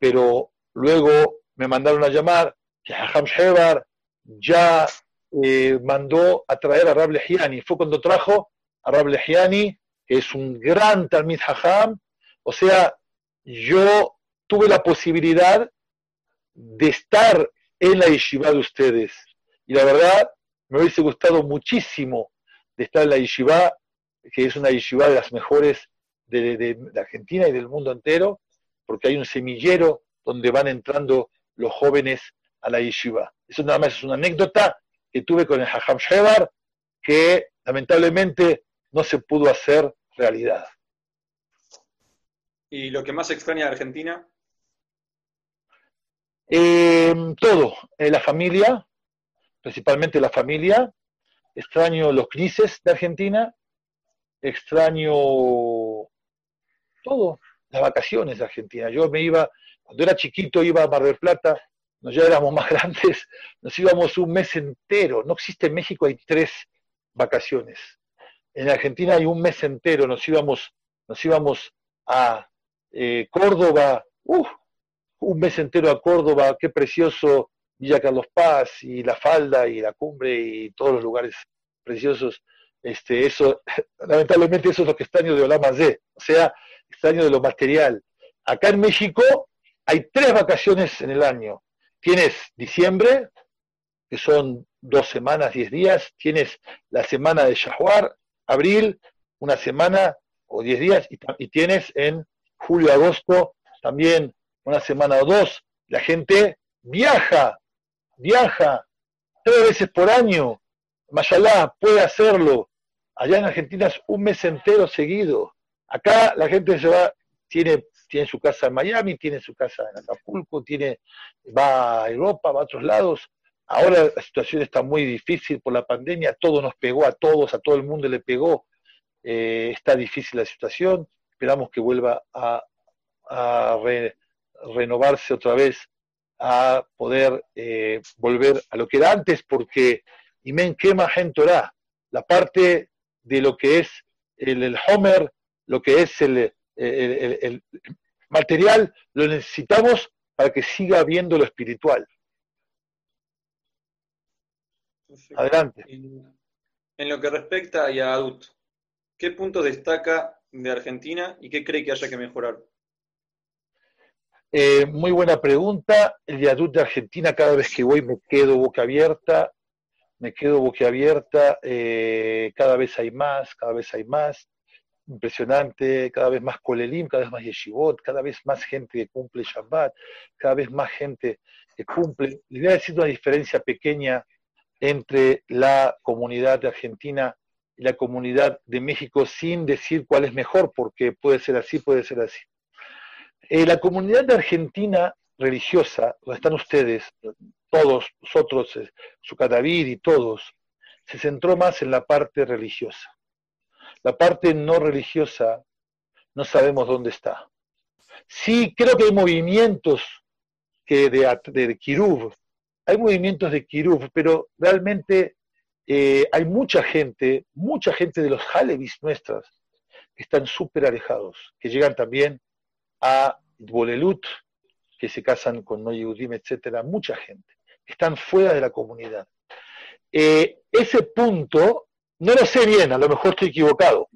[0.00, 3.86] pero luego me mandaron a llamar que Hajam Shebar
[4.24, 4.86] ya
[5.42, 7.62] eh, mandó a traer a Rab Lehiani.
[7.62, 8.50] Fue cuando trajo
[8.82, 11.98] a Rab Lehiani, que es un gran Talmid Hajam.
[12.42, 12.92] O sea,
[13.44, 14.16] yo
[14.46, 15.70] tuve la posibilidad
[16.54, 19.12] de estar en la yeshiva de ustedes.
[19.66, 20.30] Y la verdad,
[20.68, 22.30] me hubiese gustado muchísimo
[22.76, 23.76] de estar en la yeshiva,
[24.32, 25.88] que es una yeshiva de las mejores
[26.26, 28.40] de, de Argentina y del mundo entero,
[28.86, 32.22] porque hay un semillero donde van entrando los jóvenes
[32.60, 33.32] a la yeshiva.
[33.46, 34.78] Eso nada más es una anécdota
[35.12, 36.50] que tuve con el Hajam Shebar,
[37.02, 40.64] que lamentablemente no se pudo hacer realidad.
[42.72, 44.26] ¿Y lo que más extraña de Argentina?
[46.48, 48.88] Eh, todo, eh, la familia,
[49.60, 50.90] principalmente la familia.
[51.54, 53.54] Extraño los crisis de Argentina,
[54.40, 55.12] extraño
[57.04, 58.88] todo, las vacaciones de Argentina.
[58.88, 59.50] Yo me iba,
[59.82, 61.60] cuando era chiquito iba a Mar del Plata,
[62.00, 63.28] nos ya éramos más grandes,
[63.60, 65.22] nos íbamos un mes entero.
[65.26, 66.50] No existe en México, hay tres
[67.12, 67.78] vacaciones.
[68.54, 70.72] En Argentina hay un mes entero, nos íbamos,
[71.06, 71.70] nos íbamos
[72.06, 72.48] a
[72.92, 79.66] eh, Córdoba, un mes entero a Córdoba, qué precioso Villa Carlos Paz y La Falda
[79.66, 81.34] y la Cumbre y todos los lugares
[81.82, 82.42] preciosos.
[82.82, 83.62] Este, eso,
[83.98, 86.52] lamentablemente eso es lo que extraño de Olama Z, o sea,
[86.88, 88.02] extraño de lo material.
[88.44, 89.22] Acá en México
[89.86, 91.62] hay tres vacaciones en el año.
[92.00, 93.28] Tienes diciembre,
[94.10, 98.16] que son dos semanas, diez días, tienes la semana de Shahuar,
[98.46, 99.00] abril,
[99.38, 100.16] una semana
[100.46, 102.26] o diez días, y, tienes en
[102.66, 104.34] julio, agosto, también
[104.64, 105.62] una semana o dos.
[105.88, 107.58] La gente viaja,
[108.16, 108.86] viaja
[109.44, 110.60] tres veces por año.
[111.10, 112.70] Mayalá puede hacerlo.
[113.14, 115.54] Allá en Argentina es un mes entero seguido.
[115.86, 117.12] Acá la gente se va,
[117.48, 121.00] tiene tiene su casa en Miami, tiene su casa en Acapulco, tiene,
[121.56, 123.30] va a Europa, va a otros lados.
[123.66, 127.58] Ahora la situación está muy difícil por la pandemia, todo nos pegó a todos, a
[127.58, 128.66] todo el mundo le pegó.
[129.22, 131.08] Eh, está difícil la situación,
[131.42, 132.62] esperamos que vuelva a,
[134.76, 135.76] renovarse otra vez,
[136.38, 140.04] a poder eh, volver a lo que era antes, porque
[140.44, 141.74] Imen Kema Torah,
[142.12, 142.90] la parte
[143.22, 143.90] de lo que es
[144.36, 145.32] el, Homer,
[145.66, 147.64] lo que es el, el,
[148.28, 152.06] material lo necesitamos para que siga habiendo lo espiritual.
[155.36, 155.84] Adelante.
[155.88, 158.44] En, lo que respecta a Yadut,
[159.18, 162.58] ¿qué punto destaca de Argentina y qué cree que haya que mejorar?
[164.52, 166.16] Eh, muy buena pregunta.
[166.26, 169.50] El Yadut de Argentina, cada vez que voy me quedo boca abierta,
[170.18, 174.48] me quedo boca abierta, eh, cada vez hay más, cada vez hay más
[175.06, 179.42] impresionante, cada vez más kolelim, cada vez más yeshivot, cada vez más gente que cumple
[179.42, 179.92] Shabbat,
[180.36, 181.40] cada vez más gente
[181.76, 182.42] que cumple.
[182.50, 184.24] Les voy a decir una diferencia pequeña
[184.78, 187.34] entre la comunidad de Argentina
[187.76, 192.20] la comunidad de México sin decir cuál es mejor, porque puede ser así, puede ser
[192.20, 192.40] así.
[193.48, 197.04] Eh, la comunidad de Argentina religiosa, donde están ustedes,
[197.70, 200.54] todos nosotros, eh, su David y todos,
[201.06, 203.10] se centró más en la parte religiosa.
[204.02, 205.62] La parte no religiosa
[206.34, 207.48] no sabemos dónde está.
[208.28, 210.02] Sí, creo que hay movimientos
[210.84, 212.34] que de, de, Kiruv,
[212.86, 215.36] hay movimientos de Kiruv, pero realmente
[215.86, 219.44] eh, hay mucha gente, mucha gente de los Halevis nuestras,
[220.14, 222.40] que están súper alejados, que llegan también
[223.00, 224.24] a Bolelut,
[224.98, 227.54] que se casan con no Yehudim, etcétera, mucha gente,
[227.84, 229.26] están fuera de la comunidad.
[230.12, 231.88] Eh, ese punto
[232.20, 234.08] no lo sé bien, a lo mejor estoy equivocado.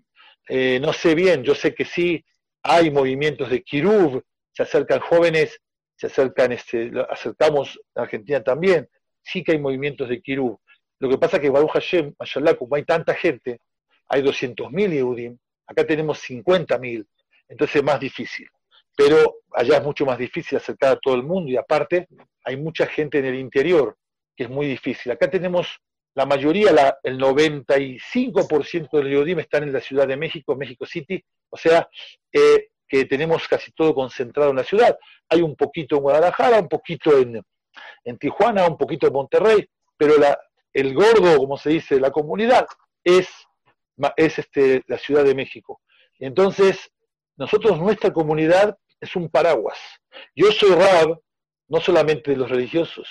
[0.49, 2.25] Eh, no sé bien, yo sé que sí
[2.63, 5.61] hay movimientos de Kiruv, se acercan jóvenes,
[5.97, 8.89] se acercan, este, acercamos a Argentina también,
[9.23, 10.59] sí que hay movimientos de Kiruv.
[10.99, 13.61] Lo que pasa es que Baruch Hashem, Mashallah, como hay tanta gente,
[14.09, 17.07] hay 200.000 Yehudim, acá tenemos 50.000,
[17.49, 18.49] entonces es más difícil.
[18.97, 22.09] Pero allá es mucho más difícil acercar a todo el mundo y aparte
[22.45, 23.97] hay mucha gente en el interior
[24.35, 25.13] que es muy difícil.
[25.13, 25.81] Acá tenemos
[26.15, 31.23] la mayoría, la, el 95% del Yehudim están en la Ciudad de México, México City,
[31.51, 31.89] o sea,
[32.33, 34.97] eh, que tenemos casi todo concentrado en la ciudad.
[35.29, 37.43] Hay un poquito en Guadalajara, un poquito en,
[38.05, 40.39] en Tijuana, un poquito en Monterrey, pero la,
[40.77, 42.67] el gordo, como se dice, la comunidad
[43.03, 43.29] es,
[44.15, 45.81] es este, la Ciudad de México.
[46.19, 46.91] Entonces,
[47.37, 49.79] nosotros, nuestra comunidad es un paraguas.
[50.35, 51.19] Yo soy rab,
[51.69, 53.09] no solamente de los religiosos,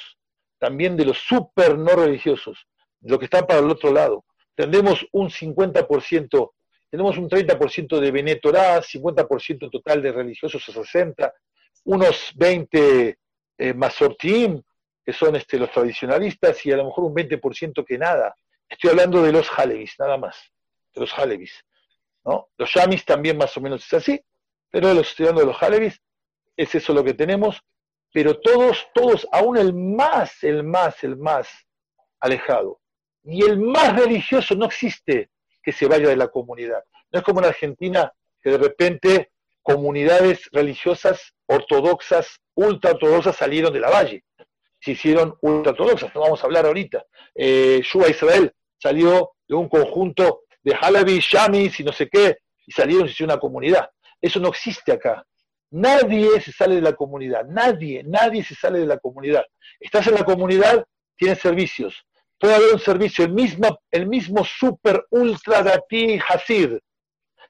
[0.59, 2.67] también de los super no religiosos,
[2.99, 4.25] de los que están para el otro lado.
[4.53, 6.51] Tenemos un 50%,
[6.91, 11.33] tenemos un 30% de Benetorá, 50% total de religiosos a 60,
[11.85, 13.17] unos 20
[13.57, 14.61] eh, Masortim,
[15.05, 18.35] que son este, los tradicionalistas, y a lo mejor un 20% que nada.
[18.67, 20.35] Estoy hablando de los Halevis, nada más,
[20.93, 21.63] de los Halevis.
[22.23, 22.49] ¿no?
[22.57, 24.19] Los Yamis también más o menos es así,
[24.71, 26.01] pero los estoy hablando de los Halevis,
[26.57, 27.61] es eso lo que tenemos,
[28.11, 31.49] pero todos, todos, aún el más, el más, el más
[32.19, 32.79] alejado,
[33.23, 35.29] y el más religioso no existe
[35.61, 36.83] que se vaya de la comunidad.
[37.11, 39.31] No es como en Argentina que de repente
[39.61, 44.23] comunidades religiosas ortodoxas, ultra ortodoxas salieron de la valle,
[44.85, 47.03] se hicieron ultra ortodoxas, no vamos a hablar ahorita.
[47.33, 53.05] Eh, Israel salió de un conjunto de Halabi, Shamis y no sé qué, y salieron
[53.05, 53.89] y se hicieron una comunidad.
[54.21, 55.25] Eso no existe acá.
[55.71, 59.43] Nadie se sale de la comunidad, nadie, nadie se sale de la comunidad.
[59.79, 60.85] Estás en la comunidad,
[61.17, 62.05] tienes servicios.
[62.37, 66.77] Puede haber un servicio, el mismo, el mismo super ultra gati Hasid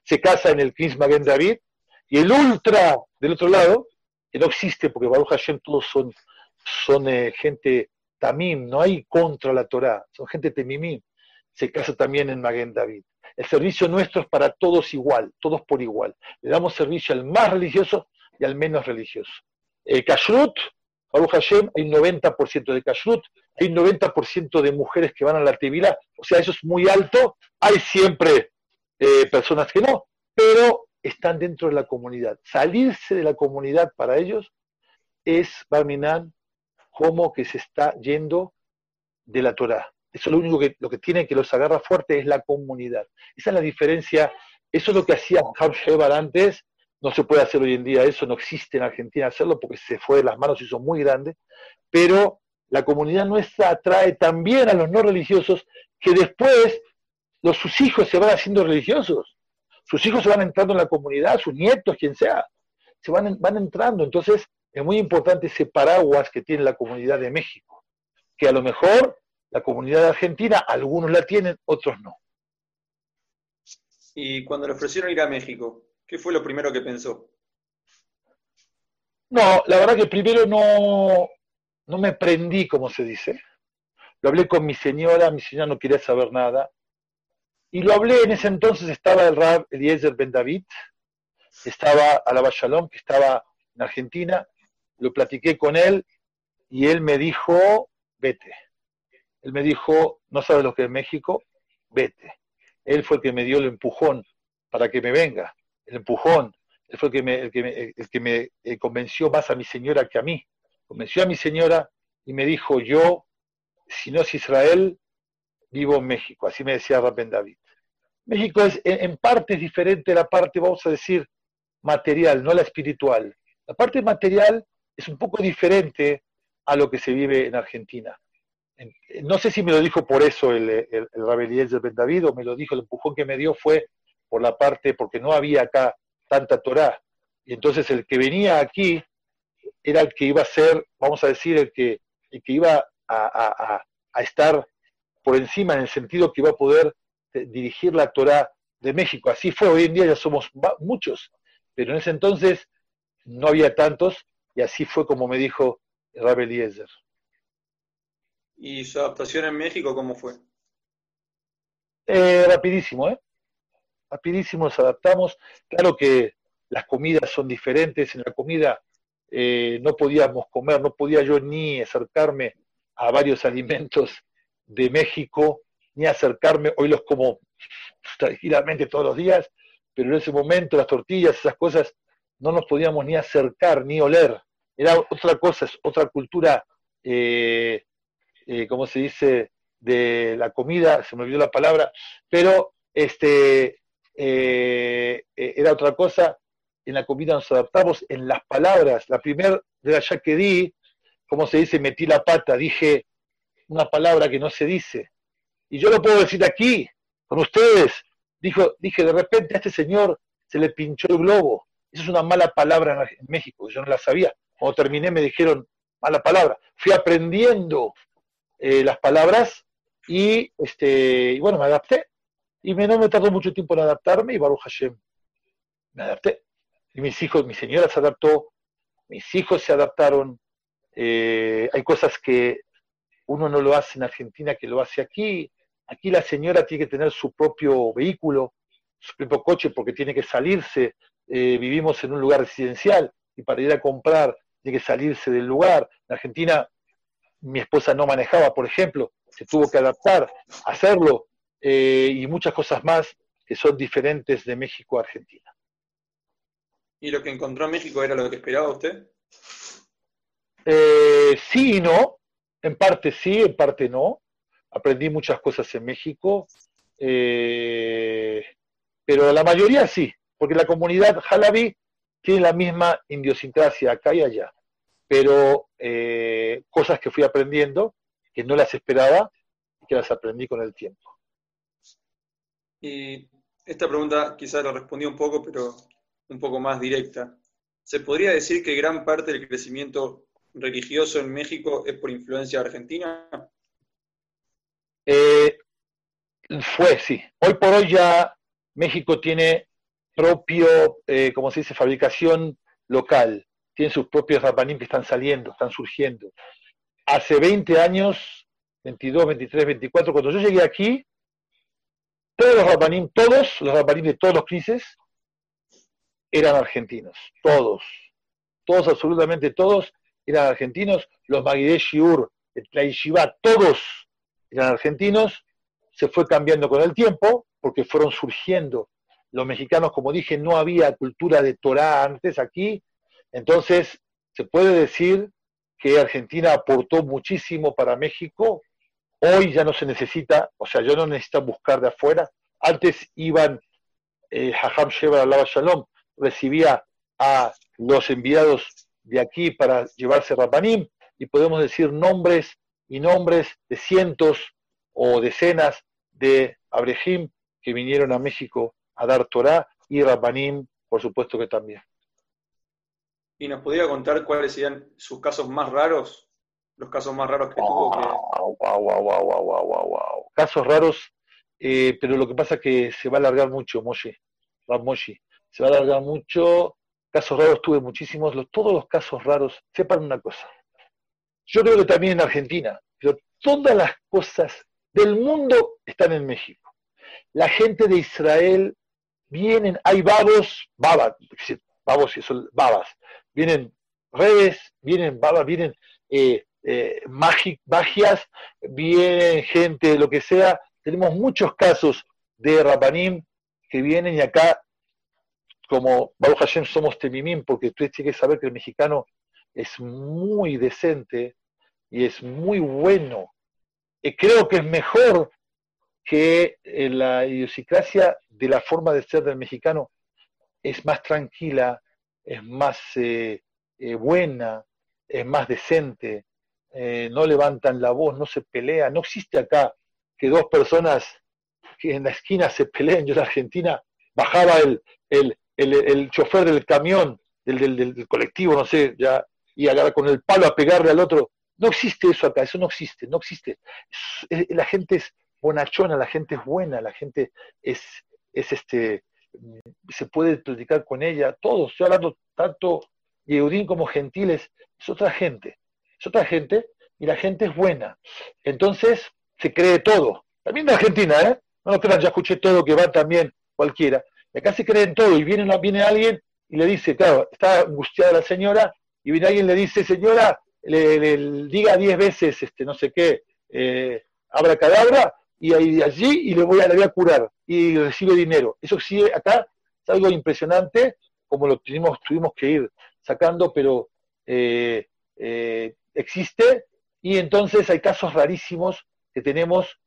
[0.04, 1.56] se casa en el Magen David,
[2.08, 3.88] y el ultra del otro lado,
[4.30, 6.14] que no existe porque Baruch Hashem todos son,
[6.66, 11.00] son eh, gente tamim, no hay contra la Torah, son gente temimim.
[11.52, 13.02] Se casa también en Magen David.
[13.36, 16.14] El servicio nuestro es para todos igual, todos por igual.
[16.42, 18.08] Le damos servicio al más religioso
[18.38, 19.32] y al menos religioso.
[19.84, 20.54] El Kashrut,
[21.12, 23.22] Baruch Hashem, hay un 90% de Kashrut,
[23.58, 26.88] hay un 90% de mujeres que van a la Tevila, o sea, eso es muy
[26.88, 27.36] alto.
[27.60, 28.50] Hay siempre
[28.98, 30.04] eh, personas que no,
[30.34, 32.38] pero están dentro de la comunidad.
[32.44, 34.52] Salirse de la comunidad para ellos
[35.24, 36.32] es, Barminan,
[36.96, 38.54] como que se está yendo
[39.26, 39.92] de la Torah.
[40.12, 43.06] Eso es lo único que, lo que tiene que los agarra fuerte es la comunidad.
[43.36, 44.32] Esa es la diferencia.
[44.72, 46.64] Eso es lo que hacía Ham Shebar antes.
[47.02, 49.98] No se puede hacer hoy en día eso, no existe en Argentina hacerlo porque se
[49.98, 51.36] fue de las manos son muy grandes.
[51.90, 52.40] Pero
[52.70, 55.66] la comunidad nuestra atrae también a los no religiosos
[56.00, 56.80] que después
[57.42, 59.36] los, sus hijos se van haciendo religiosos
[59.88, 62.44] sus hijos se van entrando en la comunidad, sus nietos, quien sea,
[63.00, 64.04] se van, van entrando.
[64.04, 64.44] Entonces,
[64.76, 67.82] es muy importante ese paraguas que tiene la comunidad de México,
[68.36, 69.18] que a lo mejor
[69.50, 72.14] la comunidad de Argentina, algunos la tienen, otros no.
[74.14, 77.30] Y cuando le ofrecieron ir a México, ¿qué fue lo primero que pensó?
[79.30, 81.26] No, la verdad que primero no,
[81.86, 83.40] no me prendí, como se dice.
[84.20, 86.70] Lo hablé con mi señora, mi señora no quería saber nada.
[87.70, 90.64] Y lo hablé, en ese entonces estaba el Rab Eliezer Ben David,
[91.64, 93.42] estaba Alaba Shalom, que estaba
[93.74, 94.46] en Argentina,
[94.98, 96.04] lo platiqué con él
[96.68, 98.52] y él me dijo, vete.
[99.42, 101.42] Él me dijo, no sabes lo que es México,
[101.90, 102.34] vete.
[102.84, 104.24] Él fue el que me dio el empujón
[104.70, 105.54] para que me venga,
[105.86, 106.54] el empujón.
[106.88, 109.64] Él fue el que me, el que el que me eh, convenció más a mi
[109.64, 110.44] señora que a mí.
[110.86, 111.88] Convenció a mi señora
[112.24, 113.24] y me dijo, yo,
[113.88, 114.98] si no es Israel,
[115.70, 117.56] vivo en México, así me decía Rabben David.
[118.24, 121.26] México es en parte es diferente la parte, vamos a decir,
[121.82, 123.34] material, no la espiritual.
[123.66, 124.64] La parte material
[124.96, 126.22] es un poco diferente
[126.66, 128.18] a lo que se vive en Argentina.
[129.22, 132.34] No sé si me lo dijo por eso el, el, el de Ben David o
[132.34, 133.86] me lo dijo, el empujón que me dio fue
[134.28, 135.94] por la parte, porque no había acá
[136.28, 137.00] tanta Torah.
[137.44, 139.02] Y entonces el que venía aquí
[139.82, 143.82] era el que iba a ser, vamos a decir, el que, el que iba a,
[144.12, 144.66] a estar
[145.22, 146.94] por encima en el sentido que iba a poder
[147.34, 149.30] eh, dirigir la Torah de México.
[149.30, 151.30] Así fue, hoy en día ya somos muchos,
[151.74, 152.68] pero en ese entonces
[153.24, 154.26] no había tantos
[154.56, 155.80] y así fue como me dijo
[156.14, 156.88] Rabbi Eliezer.
[158.56, 160.32] ¿Y su adaptación en México cómo fue?
[162.06, 163.20] Eh, rapidísimo, ¿eh?
[164.10, 165.36] Rapidísimo nos adaptamos.
[165.68, 166.36] Claro que
[166.70, 168.14] las comidas son diferentes.
[168.14, 168.82] En la comida
[169.30, 172.54] eh, no podíamos comer, no podía yo ni acercarme
[172.94, 174.10] a varios alimentos
[174.64, 175.60] de México,
[175.94, 177.40] ni acercarme, hoy los como
[178.18, 179.50] tranquilamente todos los días,
[179.92, 181.94] pero en ese momento las tortillas, esas cosas,
[182.38, 184.40] no nos podíamos ni acercar, ni oler.
[184.76, 186.64] Era otra cosa, es otra cultura,
[187.02, 187.84] eh,
[188.46, 191.92] eh, ¿cómo se dice?, de la comida, se me olvidó la palabra,
[192.28, 193.80] pero este,
[194.14, 196.36] eh, era otra cosa,
[196.84, 200.74] en la comida nos adaptamos, en las palabras, la primera de allá que di,
[201.28, 203.06] como se dice, metí la pata, dije
[203.68, 205.10] una palabra que no se dice.
[205.68, 206.88] Y yo lo puedo decir aquí,
[207.26, 207.92] con ustedes.
[208.38, 211.66] Dijo, dije, de repente a este señor se le pinchó el globo.
[211.90, 214.32] Eso es una mala palabra en México, yo no la sabía.
[214.58, 215.66] Cuando terminé me dijeron,
[216.00, 216.58] mala palabra.
[216.76, 217.94] Fui aprendiendo
[218.58, 219.64] eh, las palabras
[220.08, 222.06] y, este, y bueno, me adapté.
[222.62, 224.96] Y me, no me tardó mucho tiempo en adaptarme y Baruch Hashem,
[225.92, 226.42] me adapté.
[226.94, 228.52] Y mis hijos, mi señora se adaptó,
[229.08, 230.40] mis hijos se adaptaron.
[230.94, 232.62] Eh, hay cosas que
[233.26, 235.50] uno no lo hace en Argentina que lo hace aquí.
[235.86, 238.54] Aquí la señora tiene que tener su propio vehículo,
[238.98, 240.96] su propio coche porque tiene que salirse.
[241.28, 244.36] Eh, vivimos en un lugar residencial y para ir a comprar
[244.66, 245.88] tiene que salirse del lugar.
[246.08, 246.68] En Argentina
[247.42, 250.28] mi esposa no manejaba, por ejemplo, se tuvo que adaptar,
[250.64, 251.28] hacerlo
[251.60, 255.54] eh, y muchas cosas más que son diferentes de México a Argentina.
[256.98, 259.06] ¿Y lo que encontró en México era lo que esperaba usted?
[260.64, 262.18] Eh, sí y no,
[262.60, 264.20] en parte sí, en parte no.
[264.72, 266.48] Aprendí muchas cosas en México,
[266.98, 268.44] eh,
[269.04, 271.72] pero la mayoría sí, porque la comunidad jalabi
[272.26, 274.52] tiene la misma idiosincrasia acá y allá,
[275.08, 277.94] pero eh, cosas que fui aprendiendo
[278.32, 279.30] que no las esperaba
[279.80, 281.18] y que las aprendí con el tiempo.
[282.80, 283.28] Y
[283.64, 285.74] esta pregunta quizás la respondí un poco, pero
[286.28, 287.36] un poco más directa.
[287.82, 293.28] ¿Se podría decir que gran parte del crecimiento religioso en México es por influencia argentina?
[295.06, 295.58] Eh,
[296.76, 297.22] fue, sí.
[297.38, 298.36] Hoy por hoy ya
[298.74, 299.68] México tiene
[300.14, 303.45] propio, eh, como se dice, fabricación local.
[303.76, 306.32] Tiene sus propios rabanim que están saliendo, están surgiendo.
[307.06, 308.48] Hace 20 años,
[308.82, 311.06] 22, 23, 24, cuando yo llegué aquí,
[312.34, 314.96] todos los rabanim, todos los rabanim de todos los crisis
[316.32, 317.16] eran argentinos.
[317.42, 317.84] Todos.
[318.64, 319.92] Todos, absolutamente todos,
[320.24, 321.06] eran argentinos.
[321.28, 322.32] Los Magideh Shiur,
[322.72, 324.08] la Yeshiva, todos
[324.50, 325.44] eran argentinos.
[325.92, 328.88] Se fue cambiando con el tiempo, porque fueron surgiendo
[329.32, 332.82] los mexicanos, como dije, no había cultura de Torah antes aquí,
[333.32, 333.98] entonces
[334.34, 335.30] se puede decir
[335.78, 338.62] que Argentina aportó muchísimo para México,
[339.20, 342.28] hoy ya no se necesita, o sea, yo no necesito buscar de afuera,
[342.60, 343.60] antes iban,
[344.30, 345.84] eh, Hajam Sheba Alaba Shalom
[346.16, 346.84] recibía
[347.18, 350.86] a los enviados de aquí para llevarse Rabanim,
[351.18, 352.58] y podemos decir nombres
[352.88, 354.38] y nombres de cientos
[354.92, 357.28] o decenas de Abrehim
[357.62, 361.82] que vinieron a México a dar Torah y Rabbanim, por supuesto que también.
[363.38, 366.28] ¿Y nos podría contar cuáles serían sus casos más raros?
[366.76, 367.90] Los casos más raros que tuvo.
[367.90, 371.12] Wow, wow, wow, wow, wow, Casos raros,
[371.58, 374.20] eh, pero lo que pasa es que se va a alargar mucho, Moshe,
[374.66, 375.20] Rab Moshe.
[375.50, 376.76] Se va a alargar mucho.
[377.10, 378.34] Casos raros tuve muchísimos.
[378.50, 380.50] todos los casos raros, sepan una cosa.
[381.46, 384.52] Yo creo que también en Argentina, pero todas las cosas
[384.92, 386.72] del mundo están en México.
[387.32, 388.76] La gente de Israel
[389.28, 391.14] vienen, hay babos, babas,
[391.86, 392.88] babos y son babas,
[393.32, 393.72] vienen
[394.12, 395.74] redes, vienen babas, vienen
[396.10, 398.28] eh, eh, magias,
[398.60, 400.60] vienen gente, lo que sea.
[400.82, 402.04] Tenemos muchos casos
[402.36, 403.24] de Rabanim
[403.68, 404.60] que vienen y acá,
[405.68, 409.06] como Baruch Hashem somos temimim, porque tú tienes que saber que el mexicano
[409.54, 411.36] es muy decente
[411.90, 413.32] y es muy bueno.
[414.02, 415.30] Y creo que es mejor
[416.04, 419.90] que eh, la idiosincrasia de la forma de ser del mexicano
[420.70, 421.80] es más tranquila,
[422.24, 423.42] es más eh,
[423.78, 424.64] eh, buena,
[425.08, 426.24] es más decente,
[427.10, 429.74] no levantan la voz, no se pelean, no existe acá
[430.18, 431.06] que dos personas
[431.78, 433.06] que en la esquina se peleen.
[433.06, 433.82] Yo en Argentina
[434.14, 439.92] bajaba el, el, el, chofer del camión, del, del, colectivo, no sé, ya, y agarra
[439.92, 441.30] con el palo a pegarle al otro.
[441.56, 443.58] No existe eso acá, eso no existe, no existe.
[444.50, 447.80] la gente es bonachona, la gente es buena, la gente es,
[448.34, 449.04] es este,
[449.88, 452.80] se puede platicar con ella, todos, estoy hablando tanto
[453.24, 455.58] Yeudín como Gentiles, es otra gente,
[455.98, 456.66] es otra gente
[456.98, 457.98] y la gente es buena.
[458.44, 459.06] Entonces
[459.38, 461.38] se cree todo, también de Argentina, ¿eh?
[461.64, 464.04] No lo crean, ya escuché todo que va también cualquiera.
[464.32, 468.12] Y acá se creen todo y viene, viene alguien y le dice, claro, está angustiada
[468.12, 468.72] la señora
[469.02, 471.16] y viene alguien y le dice, señora, le,
[471.48, 474.04] diga diez veces, este, no sé qué, eh,
[474.60, 478.58] cadabra y ahí, allí y le voy, a, le voy a curar y recibe dinero.
[478.60, 479.46] Eso sí, acá
[479.82, 480.96] es algo impresionante,
[481.28, 483.90] como lo tuvimos, tuvimos que ir sacando, pero
[484.26, 486.66] eh, eh, existe
[487.02, 488.84] y entonces hay casos rarísimos
[489.14, 489.78] que tenemos,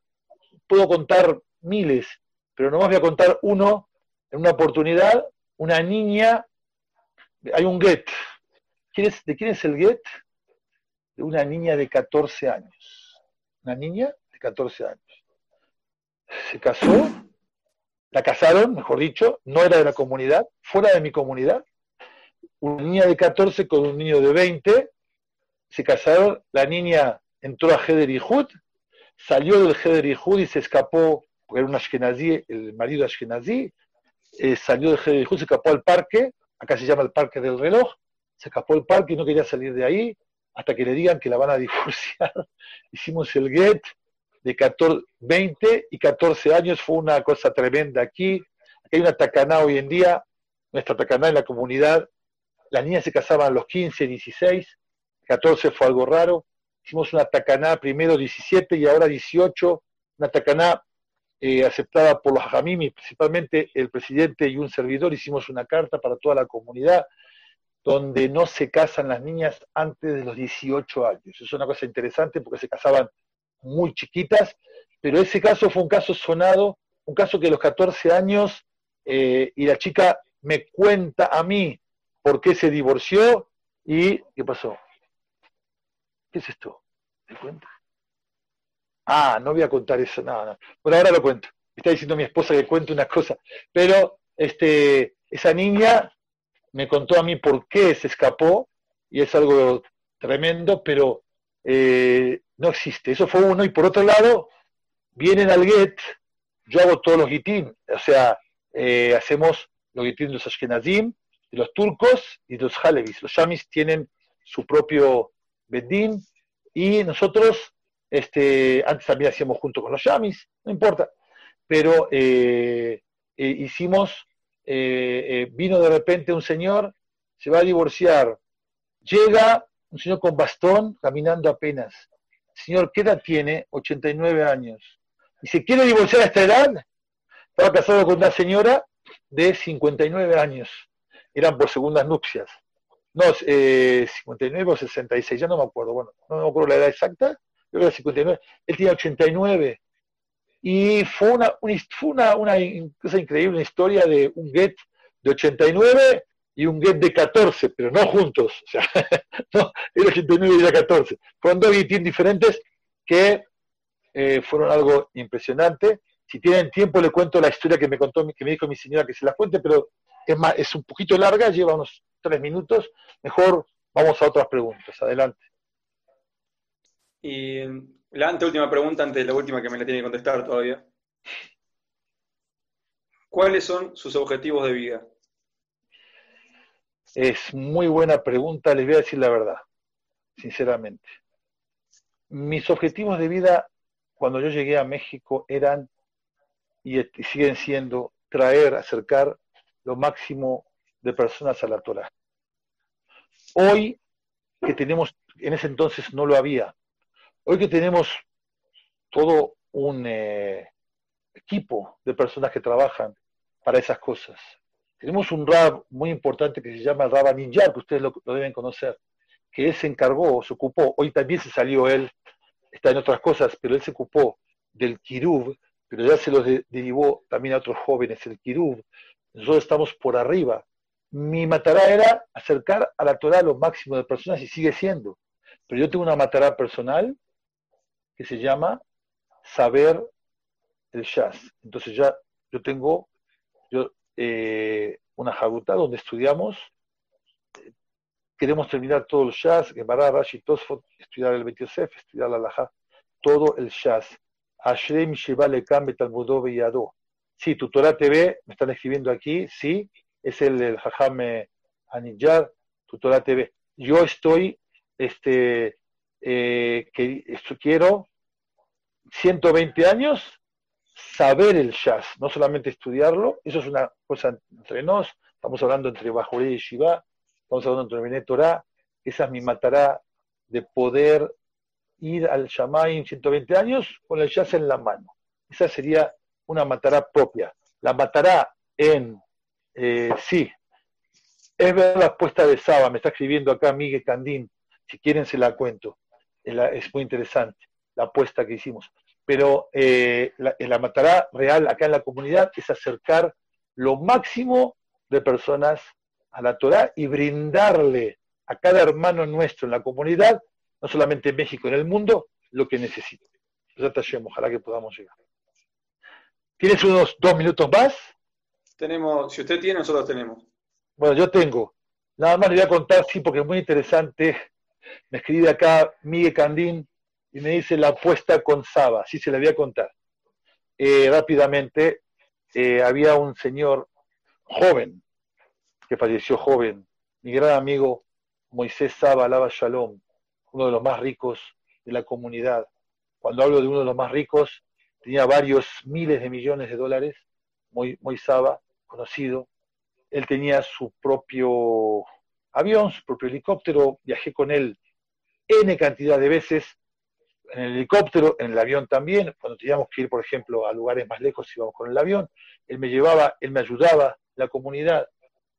[0.68, 2.08] puedo contar miles,
[2.56, 3.90] pero nomás voy a contar uno,
[4.32, 5.26] en una oportunidad,
[5.58, 6.46] una niña,
[7.54, 8.06] hay un get.
[9.26, 10.02] ¿De quién es el get?
[11.16, 13.22] De una niña de 14 años.
[13.64, 15.09] Una niña de 14 años.
[16.52, 17.10] Se casó,
[18.12, 21.64] la casaron, mejor dicho, no era de la comunidad, fuera de mi comunidad.
[22.60, 24.90] Una niña de 14 con un niño de 20,
[25.70, 28.10] se casaron, la niña entró a Heder
[29.16, 33.72] salió del Heder y se escapó, porque era un Ashkenazi, el marido Ashkenazi,
[34.40, 37.94] eh, salió del Heder se escapó al parque, acá se llama el parque del reloj,
[38.38, 40.18] se escapó al parque y no quería salir de ahí,
[40.56, 42.34] hasta que le digan que la van a divorciar.
[42.92, 43.82] Hicimos el get
[44.42, 48.42] de 14, 20 y 14 años, fue una cosa tremenda aquí.
[48.92, 50.24] hay una tacaná hoy en día,
[50.72, 52.08] nuestra tacaná en la comunidad,
[52.72, 54.78] las niñas se casaban a los 15, 16,
[55.26, 56.46] 14 fue algo raro,
[56.84, 59.84] hicimos una tacaná primero 17 y ahora 18,
[60.18, 60.82] una tacaná
[61.42, 66.18] eh, aceptada por los hajamim principalmente el presidente y un servidor, hicimos una carta para
[66.18, 67.06] toda la comunidad
[67.84, 71.22] donde no se casan las niñas antes de los 18 años.
[71.40, 73.10] Es una cosa interesante porque se casaban
[73.62, 74.56] muy chiquitas,
[75.02, 78.66] pero ese caso fue un caso sonado, un caso que a los 14 años,
[79.06, 81.80] eh, y la chica me cuenta a mí
[82.22, 83.50] por qué se divorció
[83.86, 84.78] y ¿qué pasó?
[86.32, 86.84] ¿Qué es esto?
[87.26, 87.68] ¿Te cuenta?
[89.06, 91.50] Ah, no voy a contar eso, nada, Por ahora lo cuento.
[91.76, 93.38] Está diciendo mi esposa que cuente una cosa.
[93.72, 96.14] Pero este, esa niña
[96.74, 98.70] me contó a mí por qué se escapó,
[99.10, 99.82] y es algo
[100.20, 101.24] tremendo, pero
[101.64, 103.12] eh, no existe.
[103.12, 103.64] Eso fue uno.
[103.64, 104.50] Y por otro lado,
[105.12, 106.00] vienen al get,
[106.66, 108.38] yo hago todos los gitín, o sea,
[108.74, 111.14] eh, hacemos los gitín de los ashkenazim,
[111.52, 113.22] de los turcos y de los halevis.
[113.22, 114.10] Los yamis tienen
[114.44, 115.32] su propio
[115.68, 116.24] bedín,
[116.74, 117.74] y nosotros,
[118.10, 121.10] este, antes también hacíamos junto con los yamis, no importa,
[121.68, 123.02] pero eh,
[123.36, 124.28] hicimos,
[124.66, 126.94] vino de repente un señor,
[127.38, 128.38] se va a divorciar,
[129.02, 131.94] llega un señor con bastón, caminando apenas.
[132.54, 133.68] señor, ¿qué edad tiene?
[133.70, 135.00] 89 años.
[135.42, 136.86] Y se quiere divorciar a esta edad.
[137.50, 138.86] Estaba casado con una señora
[139.30, 140.70] de 59 años.
[141.34, 142.50] Eran por segundas nupcias.
[143.14, 145.94] No, eh, 59 o 66, ya no me acuerdo.
[145.94, 148.40] Bueno, no me acuerdo la edad exacta, creo que era 59.
[148.68, 149.82] Él tenía 89.
[150.62, 152.56] Y fue una, una, una
[153.02, 154.76] cosa increíble, una historia de un get
[155.22, 156.24] de 89
[156.60, 158.52] y un get de 14, pero no juntos.
[158.52, 158.84] O sea,
[159.54, 161.18] no, el 89 y el 14.
[161.40, 162.62] Fueron dos getines diferentes
[163.06, 163.46] que
[164.14, 166.02] eh, fueron algo impresionante.
[166.28, 169.06] Si tienen tiempo, le cuento la historia que me contó, que me dijo mi señora
[169.06, 169.92] que se la cuente, pero
[170.28, 172.92] es, más, es un poquito larga, lleva unos tres minutos.
[173.24, 175.02] Mejor vamos a otras preguntas.
[175.02, 175.40] Adelante.
[177.22, 177.62] Y
[178.12, 180.86] la anteúltima pregunta, antes de la última que me la tiene que contestar todavía.
[183.30, 185.08] ¿Cuáles son sus objetivos de vida?
[187.16, 189.58] Es muy buena pregunta, les voy a decir la verdad,
[190.38, 191.10] sinceramente.
[192.30, 193.68] Mis objetivos de vida
[194.14, 195.90] cuando yo llegué a México eran
[196.84, 199.38] y siguen siendo traer, acercar
[199.84, 200.66] lo máximo
[201.02, 202.10] de personas a la Torah.
[203.56, 204.00] Hoy
[204.62, 206.76] que tenemos, en ese entonces no lo había,
[207.46, 208.10] hoy que tenemos
[209.10, 210.70] todo un eh,
[211.34, 213.16] equipo de personas que trabajan
[213.64, 214.40] para esas cosas.
[215.00, 219.00] Tenemos un rab muy importante que se llama Rab Aninjar, que ustedes lo, deben conocer,
[219.52, 222.12] que él se encargó, se ocupó, hoy también se salió él,
[222.72, 224.40] está en otras cosas, pero él se ocupó
[224.74, 225.58] del Kirub,
[225.88, 228.84] pero ya se lo derivó también a otros jóvenes, el Kirub,
[229.34, 230.66] nosotros estamos por arriba.
[231.12, 235.18] Mi matará era acercar a la Torah lo máximo de personas y sigue siendo.
[235.68, 237.16] Pero yo tengo una matará personal
[238.16, 238.82] que se llama
[239.44, 240.04] saber
[240.92, 241.40] el Shas.
[241.64, 242.16] Entonces ya
[242.52, 243.08] yo tengo
[243.72, 246.58] yo, eh, una jaguta donde estudiamos,
[248.38, 252.70] queremos terminar todo el Shas, Gemara, Rashi, Tosfot, estudiar el Betiosef, estudiar la Laja,
[253.22, 254.06] todo el Shas.
[254.62, 256.96] Ashrem Shiva Lekam Betalmudov Yado.
[257.38, 259.90] Sí, tu Torah TV, me están escribiendo aquí, sí,
[260.22, 261.50] es el, el Jajame
[261.88, 262.52] Anillar,
[262.86, 263.54] tu Torah TV.
[263.78, 264.60] Yo estoy,
[264.98, 265.78] este,
[266.20, 268.10] eh, que, esto, quiero
[269.14, 270.39] 120 años
[271.16, 276.10] saber el jazz, no solamente estudiarlo, eso es una cosa entre nos, estamos hablando entre
[276.10, 277.04] Bajoré y Shiva,
[277.42, 278.64] estamos hablando entre Benet Torah,
[279.04, 280.02] esa es mi matará
[280.48, 281.34] de poder
[282.00, 285.16] ir al Shammai 120 años con el jazz en la mano.
[285.50, 286.14] Esa sería
[286.48, 287.54] una matará propia.
[287.82, 289.22] La matará en,
[289.74, 290.50] eh, sí,
[291.58, 294.50] es ver la apuesta de Saba, me está escribiendo acá Miguel Candín,
[294.88, 295.98] si quieren se la cuento,
[296.44, 298.90] es muy interesante la apuesta que hicimos.
[299.30, 303.32] Pero eh, la, la matará real acá en la comunidad es acercar
[303.76, 304.76] lo máximo
[305.08, 305.80] de personas
[306.32, 310.42] a la Torah y brindarle a cada hermano nuestro en la comunidad,
[310.82, 313.24] no solamente en México, en el mundo, lo que necesita.
[314.26, 315.16] Ojalá que podamos llegar.
[316.58, 317.96] ¿Tienes unos dos minutos más?
[318.78, 320.44] Tenemos, si usted tiene, nosotros tenemos.
[320.96, 321.76] Bueno, yo tengo.
[322.18, 324.36] Nada más le voy a contar, sí, porque es muy interesante.
[325.12, 326.90] Me escribe acá Miguel Candín
[327.32, 329.06] y me dice la apuesta con Saba.
[329.06, 329.92] Sí, se la voy a contar.
[330.78, 332.02] Eh, rápidamente,
[332.54, 333.90] eh, había un señor
[334.44, 335.04] joven,
[335.88, 336.88] que falleció joven,
[337.22, 338.06] mi gran amigo
[338.52, 340.00] Moisés Saba, Alaba Shalom,
[340.52, 341.40] uno de los más ricos
[341.86, 342.66] de la comunidad.
[343.20, 344.64] Cuando hablo de uno de los más ricos,
[345.02, 347.16] tenía varios miles de millones de dólares,
[347.72, 349.48] muy Saba, conocido.
[350.10, 352.04] Él tenía su propio
[352.54, 354.78] avión, su propio helicóptero, viajé con él
[355.50, 356.78] N cantidad de veces,
[357.54, 361.08] en el helicóptero, en el avión también, cuando teníamos que ir, por ejemplo, a lugares
[361.08, 362.30] más lejos íbamos con el avión,
[362.68, 365.08] él me llevaba, él me ayudaba, la comunidad,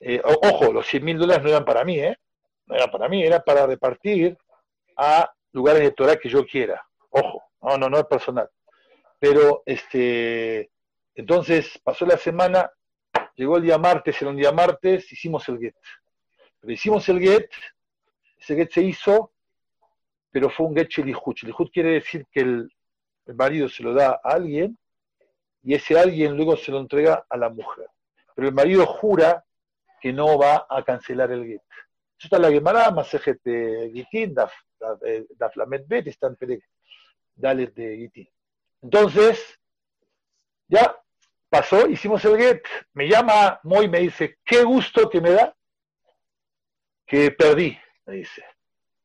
[0.00, 2.16] Eh, ojo, los 100 mil dólares no eran para mí, ¿eh?
[2.66, 4.36] No eran para mí, era para repartir
[4.96, 6.82] a lugares de Torah que yo quiera.
[7.10, 8.48] Ojo, no, no, no es personal.
[9.18, 10.70] Pero, este,
[11.14, 12.70] entonces pasó la semana,
[13.34, 15.74] llegó el día martes, era un día martes, hicimos el get.
[16.60, 17.50] Pero hicimos el get,
[18.40, 19.32] ese get se hizo,
[20.30, 21.36] pero fue un get chelihut.
[21.36, 22.72] Chelihut quiere decir que el,
[23.26, 24.78] el marido se lo da a alguien
[25.62, 27.86] y ese alguien luego se lo entrega a la mujer.
[28.34, 29.44] Pero el marido jura
[30.00, 31.62] que no va a cancelar el get.
[32.18, 33.40] Eso está en la Gemara, Masejet
[33.92, 34.52] Gitin, Daf,
[35.36, 36.64] Daf Lamed Bet, está en Perek,
[37.34, 38.28] Dalet de Gitin.
[38.82, 39.58] Entonces,
[40.68, 40.96] ya
[41.50, 42.62] pasó, hicimos el get,
[42.94, 45.54] me llama Moy y me dice, qué gusto que me da
[47.06, 48.44] que perdí, me dice.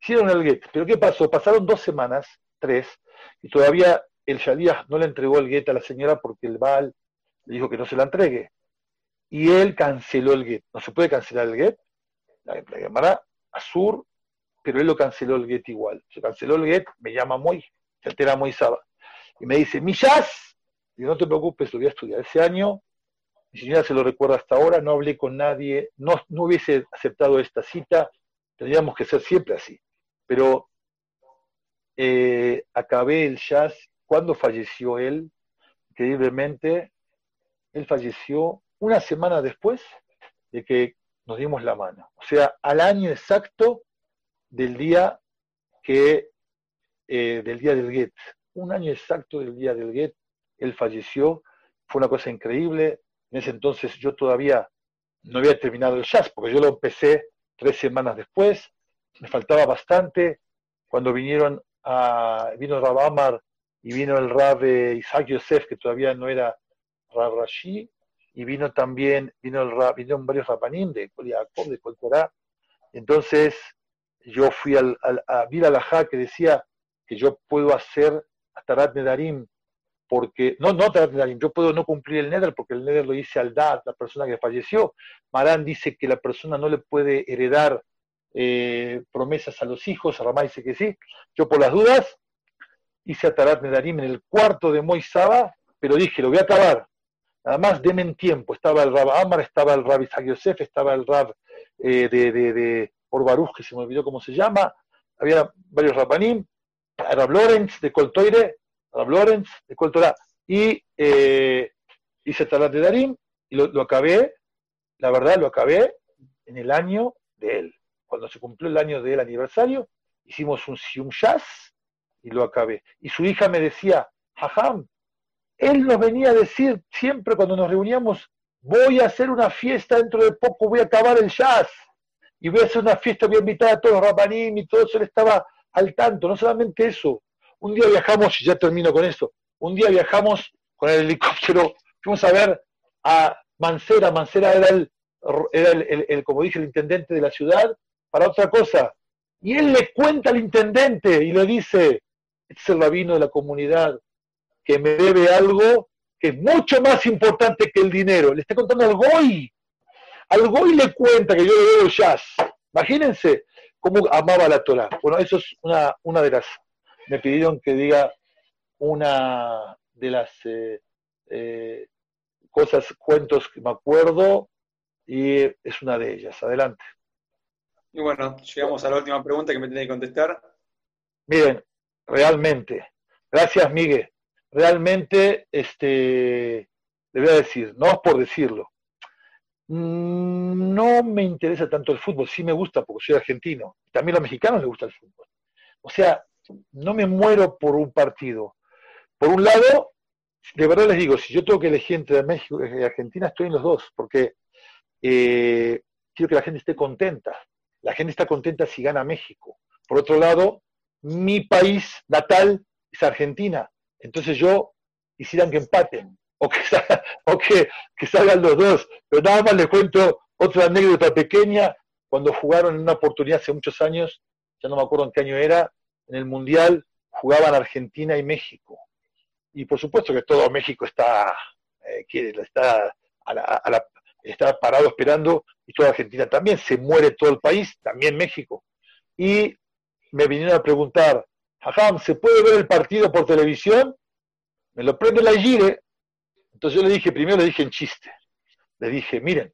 [0.01, 1.29] Hicieron el get, pero ¿qué pasó?
[1.29, 2.27] Pasaron dos semanas,
[2.59, 2.87] tres,
[3.41, 6.93] y todavía el Shaliach no le entregó el get a la señora porque el Baal
[7.45, 8.51] le dijo que no se la entregue
[9.29, 10.63] y él canceló el get.
[10.73, 11.77] No se puede cancelar el get,
[12.43, 14.05] la, la llamará Azur,
[14.63, 16.03] pero él lo canceló el get igual.
[16.09, 17.63] Se canceló el get, me llama Moy,
[18.01, 18.79] se altera Moy Saba,
[19.39, 20.57] y me dice, Millas,
[20.97, 22.21] y no te preocupes, lo voy a estudiar.
[22.21, 22.81] Ese año,
[23.51, 27.39] mi señora se lo recuerda hasta ahora, no hablé con nadie, no, no hubiese aceptado
[27.39, 28.09] esta cita,
[28.57, 29.79] tendríamos que ser siempre así.
[30.25, 30.69] Pero
[31.97, 33.75] eh, acabé el jazz,
[34.05, 35.31] cuando falleció él,
[35.91, 36.91] increíblemente,
[37.73, 39.81] él falleció una semana después
[40.51, 40.95] de que
[41.25, 42.09] nos dimos la mano.
[42.15, 43.83] O sea, al año exacto
[44.49, 45.19] del día
[45.81, 46.29] que
[47.07, 48.13] eh, del día del Get.
[48.55, 50.15] Un año exacto del día del Get,
[50.57, 51.43] él falleció.
[51.87, 53.01] Fue una cosa increíble.
[53.31, 54.67] En ese entonces yo todavía
[55.23, 58.71] no había terminado el jazz, porque yo lo empecé tres semanas después.
[59.19, 60.41] Me faltaba bastante.
[60.87, 63.41] Cuando vinieron a, vino Rab Amar
[63.81, 66.57] y vino el Rab Isaac Yosef, que todavía no era
[67.13, 67.89] Rab Rashi,
[68.33, 72.33] y vino también, vino el vinieron varios rapanim de Jacob, de Coltorá.
[72.91, 73.55] Entonces
[74.25, 76.65] yo fui al, al, a Lajá que decía
[77.07, 79.45] que yo puedo hacer Atarat Nedarim,
[80.07, 83.39] porque, no, no Nedarim, yo puedo no cumplir el Neder porque el Neder lo dice
[83.39, 84.93] al Dad, la persona que falleció.
[85.31, 87.81] Marán dice que la persona no le puede heredar
[88.33, 90.95] eh, promesas a los hijos, Ramá dice que sí.
[91.35, 92.17] Yo por las dudas
[93.05, 96.87] hice Atarat Nedarim en el cuarto de Moisaba, pero dije, lo voy a acabar,
[97.45, 98.55] Nada más demen tiempo.
[98.55, 101.31] Estaba el Rab Amar, estaba el Rab Isaac Yosef, estaba el Rab
[101.77, 104.73] eh, de, de, de Orbaruj, que se me olvidó cómo se llama.
[105.19, 106.43] Había varios Rabanim.
[106.97, 108.55] Rab Lorenz de Coltoire,
[108.95, 110.15] Rab Lorenz de Coltorá.
[110.47, 111.71] Y eh,
[112.23, 113.15] hice Talat de Darim
[113.49, 114.35] y lo, lo, acabé,
[114.99, 115.95] la verdad, lo acabé
[116.45, 117.75] en el año de él.
[118.05, 119.89] Cuando se cumplió el año del aniversario,
[120.23, 121.43] hicimos un Sium Shaz
[122.21, 122.83] y lo acabé.
[122.99, 124.87] Y su hija me decía, Jajam,
[125.57, 128.29] él nos venía a decir siempre cuando nos reuníamos,
[128.61, 131.69] voy a hacer una fiesta dentro de poco, voy a acabar el jazz,
[132.39, 134.85] y voy a hacer una fiesta, voy a invitar a todos los rabanim y todo
[134.85, 137.21] eso, él estaba al tanto, no solamente eso,
[137.59, 142.23] un día viajamos, y ya termino con esto, un día viajamos con el helicóptero, fuimos
[142.23, 142.61] a ver
[143.03, 144.91] a Mancera, Mancera era el,
[145.51, 147.75] era el, como dije, el intendente de la ciudad,
[148.09, 148.93] para otra cosa,
[149.41, 152.01] y él le cuenta al intendente y le dice,
[152.47, 153.99] este es el rabino de la comunidad,
[154.63, 158.33] que me debe algo que es mucho más importante que el dinero.
[158.33, 159.51] Le está contando al Goy.
[160.29, 162.23] Al Goy le cuenta que yo le debo jazz.
[162.73, 163.43] Imagínense
[163.79, 164.89] cómo amaba la Torah.
[165.03, 166.45] Bueno, eso es una, una de las...
[167.07, 168.13] Me pidieron que diga
[168.79, 170.81] una de las eh,
[171.29, 171.87] eh,
[172.49, 174.49] cosas, cuentos que me acuerdo
[175.05, 176.41] y es una de ellas.
[176.43, 176.83] Adelante.
[177.93, 180.41] Y bueno, llegamos a la última pregunta que me tiene que contestar.
[181.27, 181.63] Miren,
[182.05, 182.91] realmente,
[183.31, 184.11] gracias Miguel
[184.55, 186.69] realmente, este,
[187.11, 188.71] le voy a decir, no es por decirlo,
[189.67, 194.23] no me interesa tanto el fútbol, sí me gusta porque soy argentino, también a los
[194.23, 195.27] mexicanos les gusta el fútbol.
[195.81, 196.23] O sea,
[196.71, 198.55] no me muero por un partido.
[199.17, 199.91] Por un lado,
[200.53, 203.53] de verdad les digo, si yo tengo que elegir entre México y Argentina, estoy en
[203.53, 204.33] los dos, porque
[205.01, 205.81] eh,
[206.13, 207.35] quiero que la gente esté contenta.
[207.81, 209.59] La gente está contenta si gana México.
[209.87, 210.63] Por otro lado,
[211.01, 213.69] mi país natal es Argentina.
[213.99, 214.73] Entonces yo
[215.17, 216.59] quisieran que empaten o que,
[217.25, 218.87] o que, que salgan los dos.
[219.07, 221.75] Pero nada más les cuento otra anécdota pequeña.
[222.09, 224.21] cuando jugaron en una oportunidad hace muchos años,
[224.61, 225.71] ya no me acuerdo en qué año era,
[226.07, 228.79] en el Mundial jugaban Argentina y México.
[229.53, 231.35] Y por supuesto que todo México está,
[231.85, 232.95] eh, está,
[234.21, 236.57] está parado esperando y toda Argentina también.
[236.57, 238.63] Se muere todo el país, también México.
[239.17, 239.55] Y
[240.11, 241.25] me vinieron a preguntar,
[241.61, 243.95] Jajam, ¿se puede ver el partido por televisión?
[244.73, 245.79] Me lo prende la Gire.
[246.53, 248.11] Entonces yo le dije, primero le dije en chiste.
[248.79, 249.53] Le dije, miren,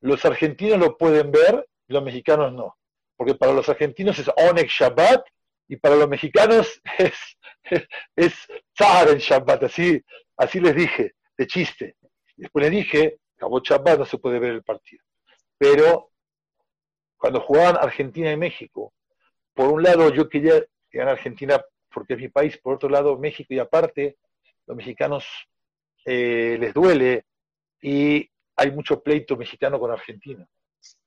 [0.00, 2.76] los argentinos lo pueden ver los mexicanos no.
[3.16, 5.24] Porque para los argentinos es Onek Shabbat
[5.68, 7.14] y para los mexicanos es,
[8.14, 8.34] es,
[8.78, 9.64] en Shabbat.
[9.64, 11.96] Así, les dije, de chiste.
[12.36, 15.02] Después les dije, acabó Shabbat, no se puede ver el partido.
[15.58, 16.10] Pero
[17.16, 18.92] cuando jugaban Argentina y México,
[19.54, 20.60] por un lado yo quería
[20.90, 21.62] que en Argentina
[21.92, 24.18] porque es mi país, por otro lado México y aparte
[24.66, 25.26] los mexicanos
[26.04, 27.24] eh, les duele
[27.80, 30.46] y hay mucho pleito mexicano con Argentina,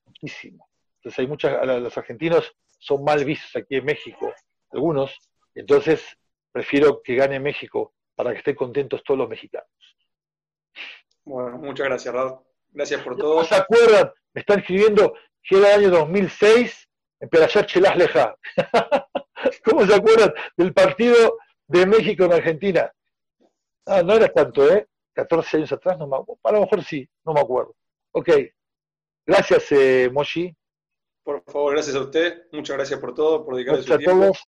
[0.06, 0.68] muchísimo.
[0.95, 4.34] Entonces hay muchas, los argentinos son mal vistos aquí en México,
[4.71, 5.17] algunos,
[5.55, 6.03] entonces
[6.51, 9.69] prefiero que gane México para que estén contentos todos los mexicanos.
[11.23, 12.39] Bueno, muchas gracias, Raúl.
[12.71, 13.43] Gracias por todo.
[13.43, 14.11] ¿Se acuerdan?
[14.33, 15.13] Me están escribiendo
[15.43, 16.89] que era el año 2006
[17.21, 18.35] en Perayar Chelas Leja.
[19.63, 21.37] ¿Cómo se acuerdan del partido
[21.67, 22.91] de México en Argentina?
[23.85, 24.87] Ah, no era tanto, ¿eh?
[25.13, 26.39] 14 años atrás, no me acuerdo.
[26.43, 27.75] A lo mejor sí, no me acuerdo.
[28.11, 28.29] Ok.
[29.25, 30.55] Gracias, eh, Moshi.
[31.23, 32.47] Por favor, gracias a usted.
[32.51, 34.11] Muchas gracias por todo, por dedicarle su tiempo.
[34.11, 34.43] a todos.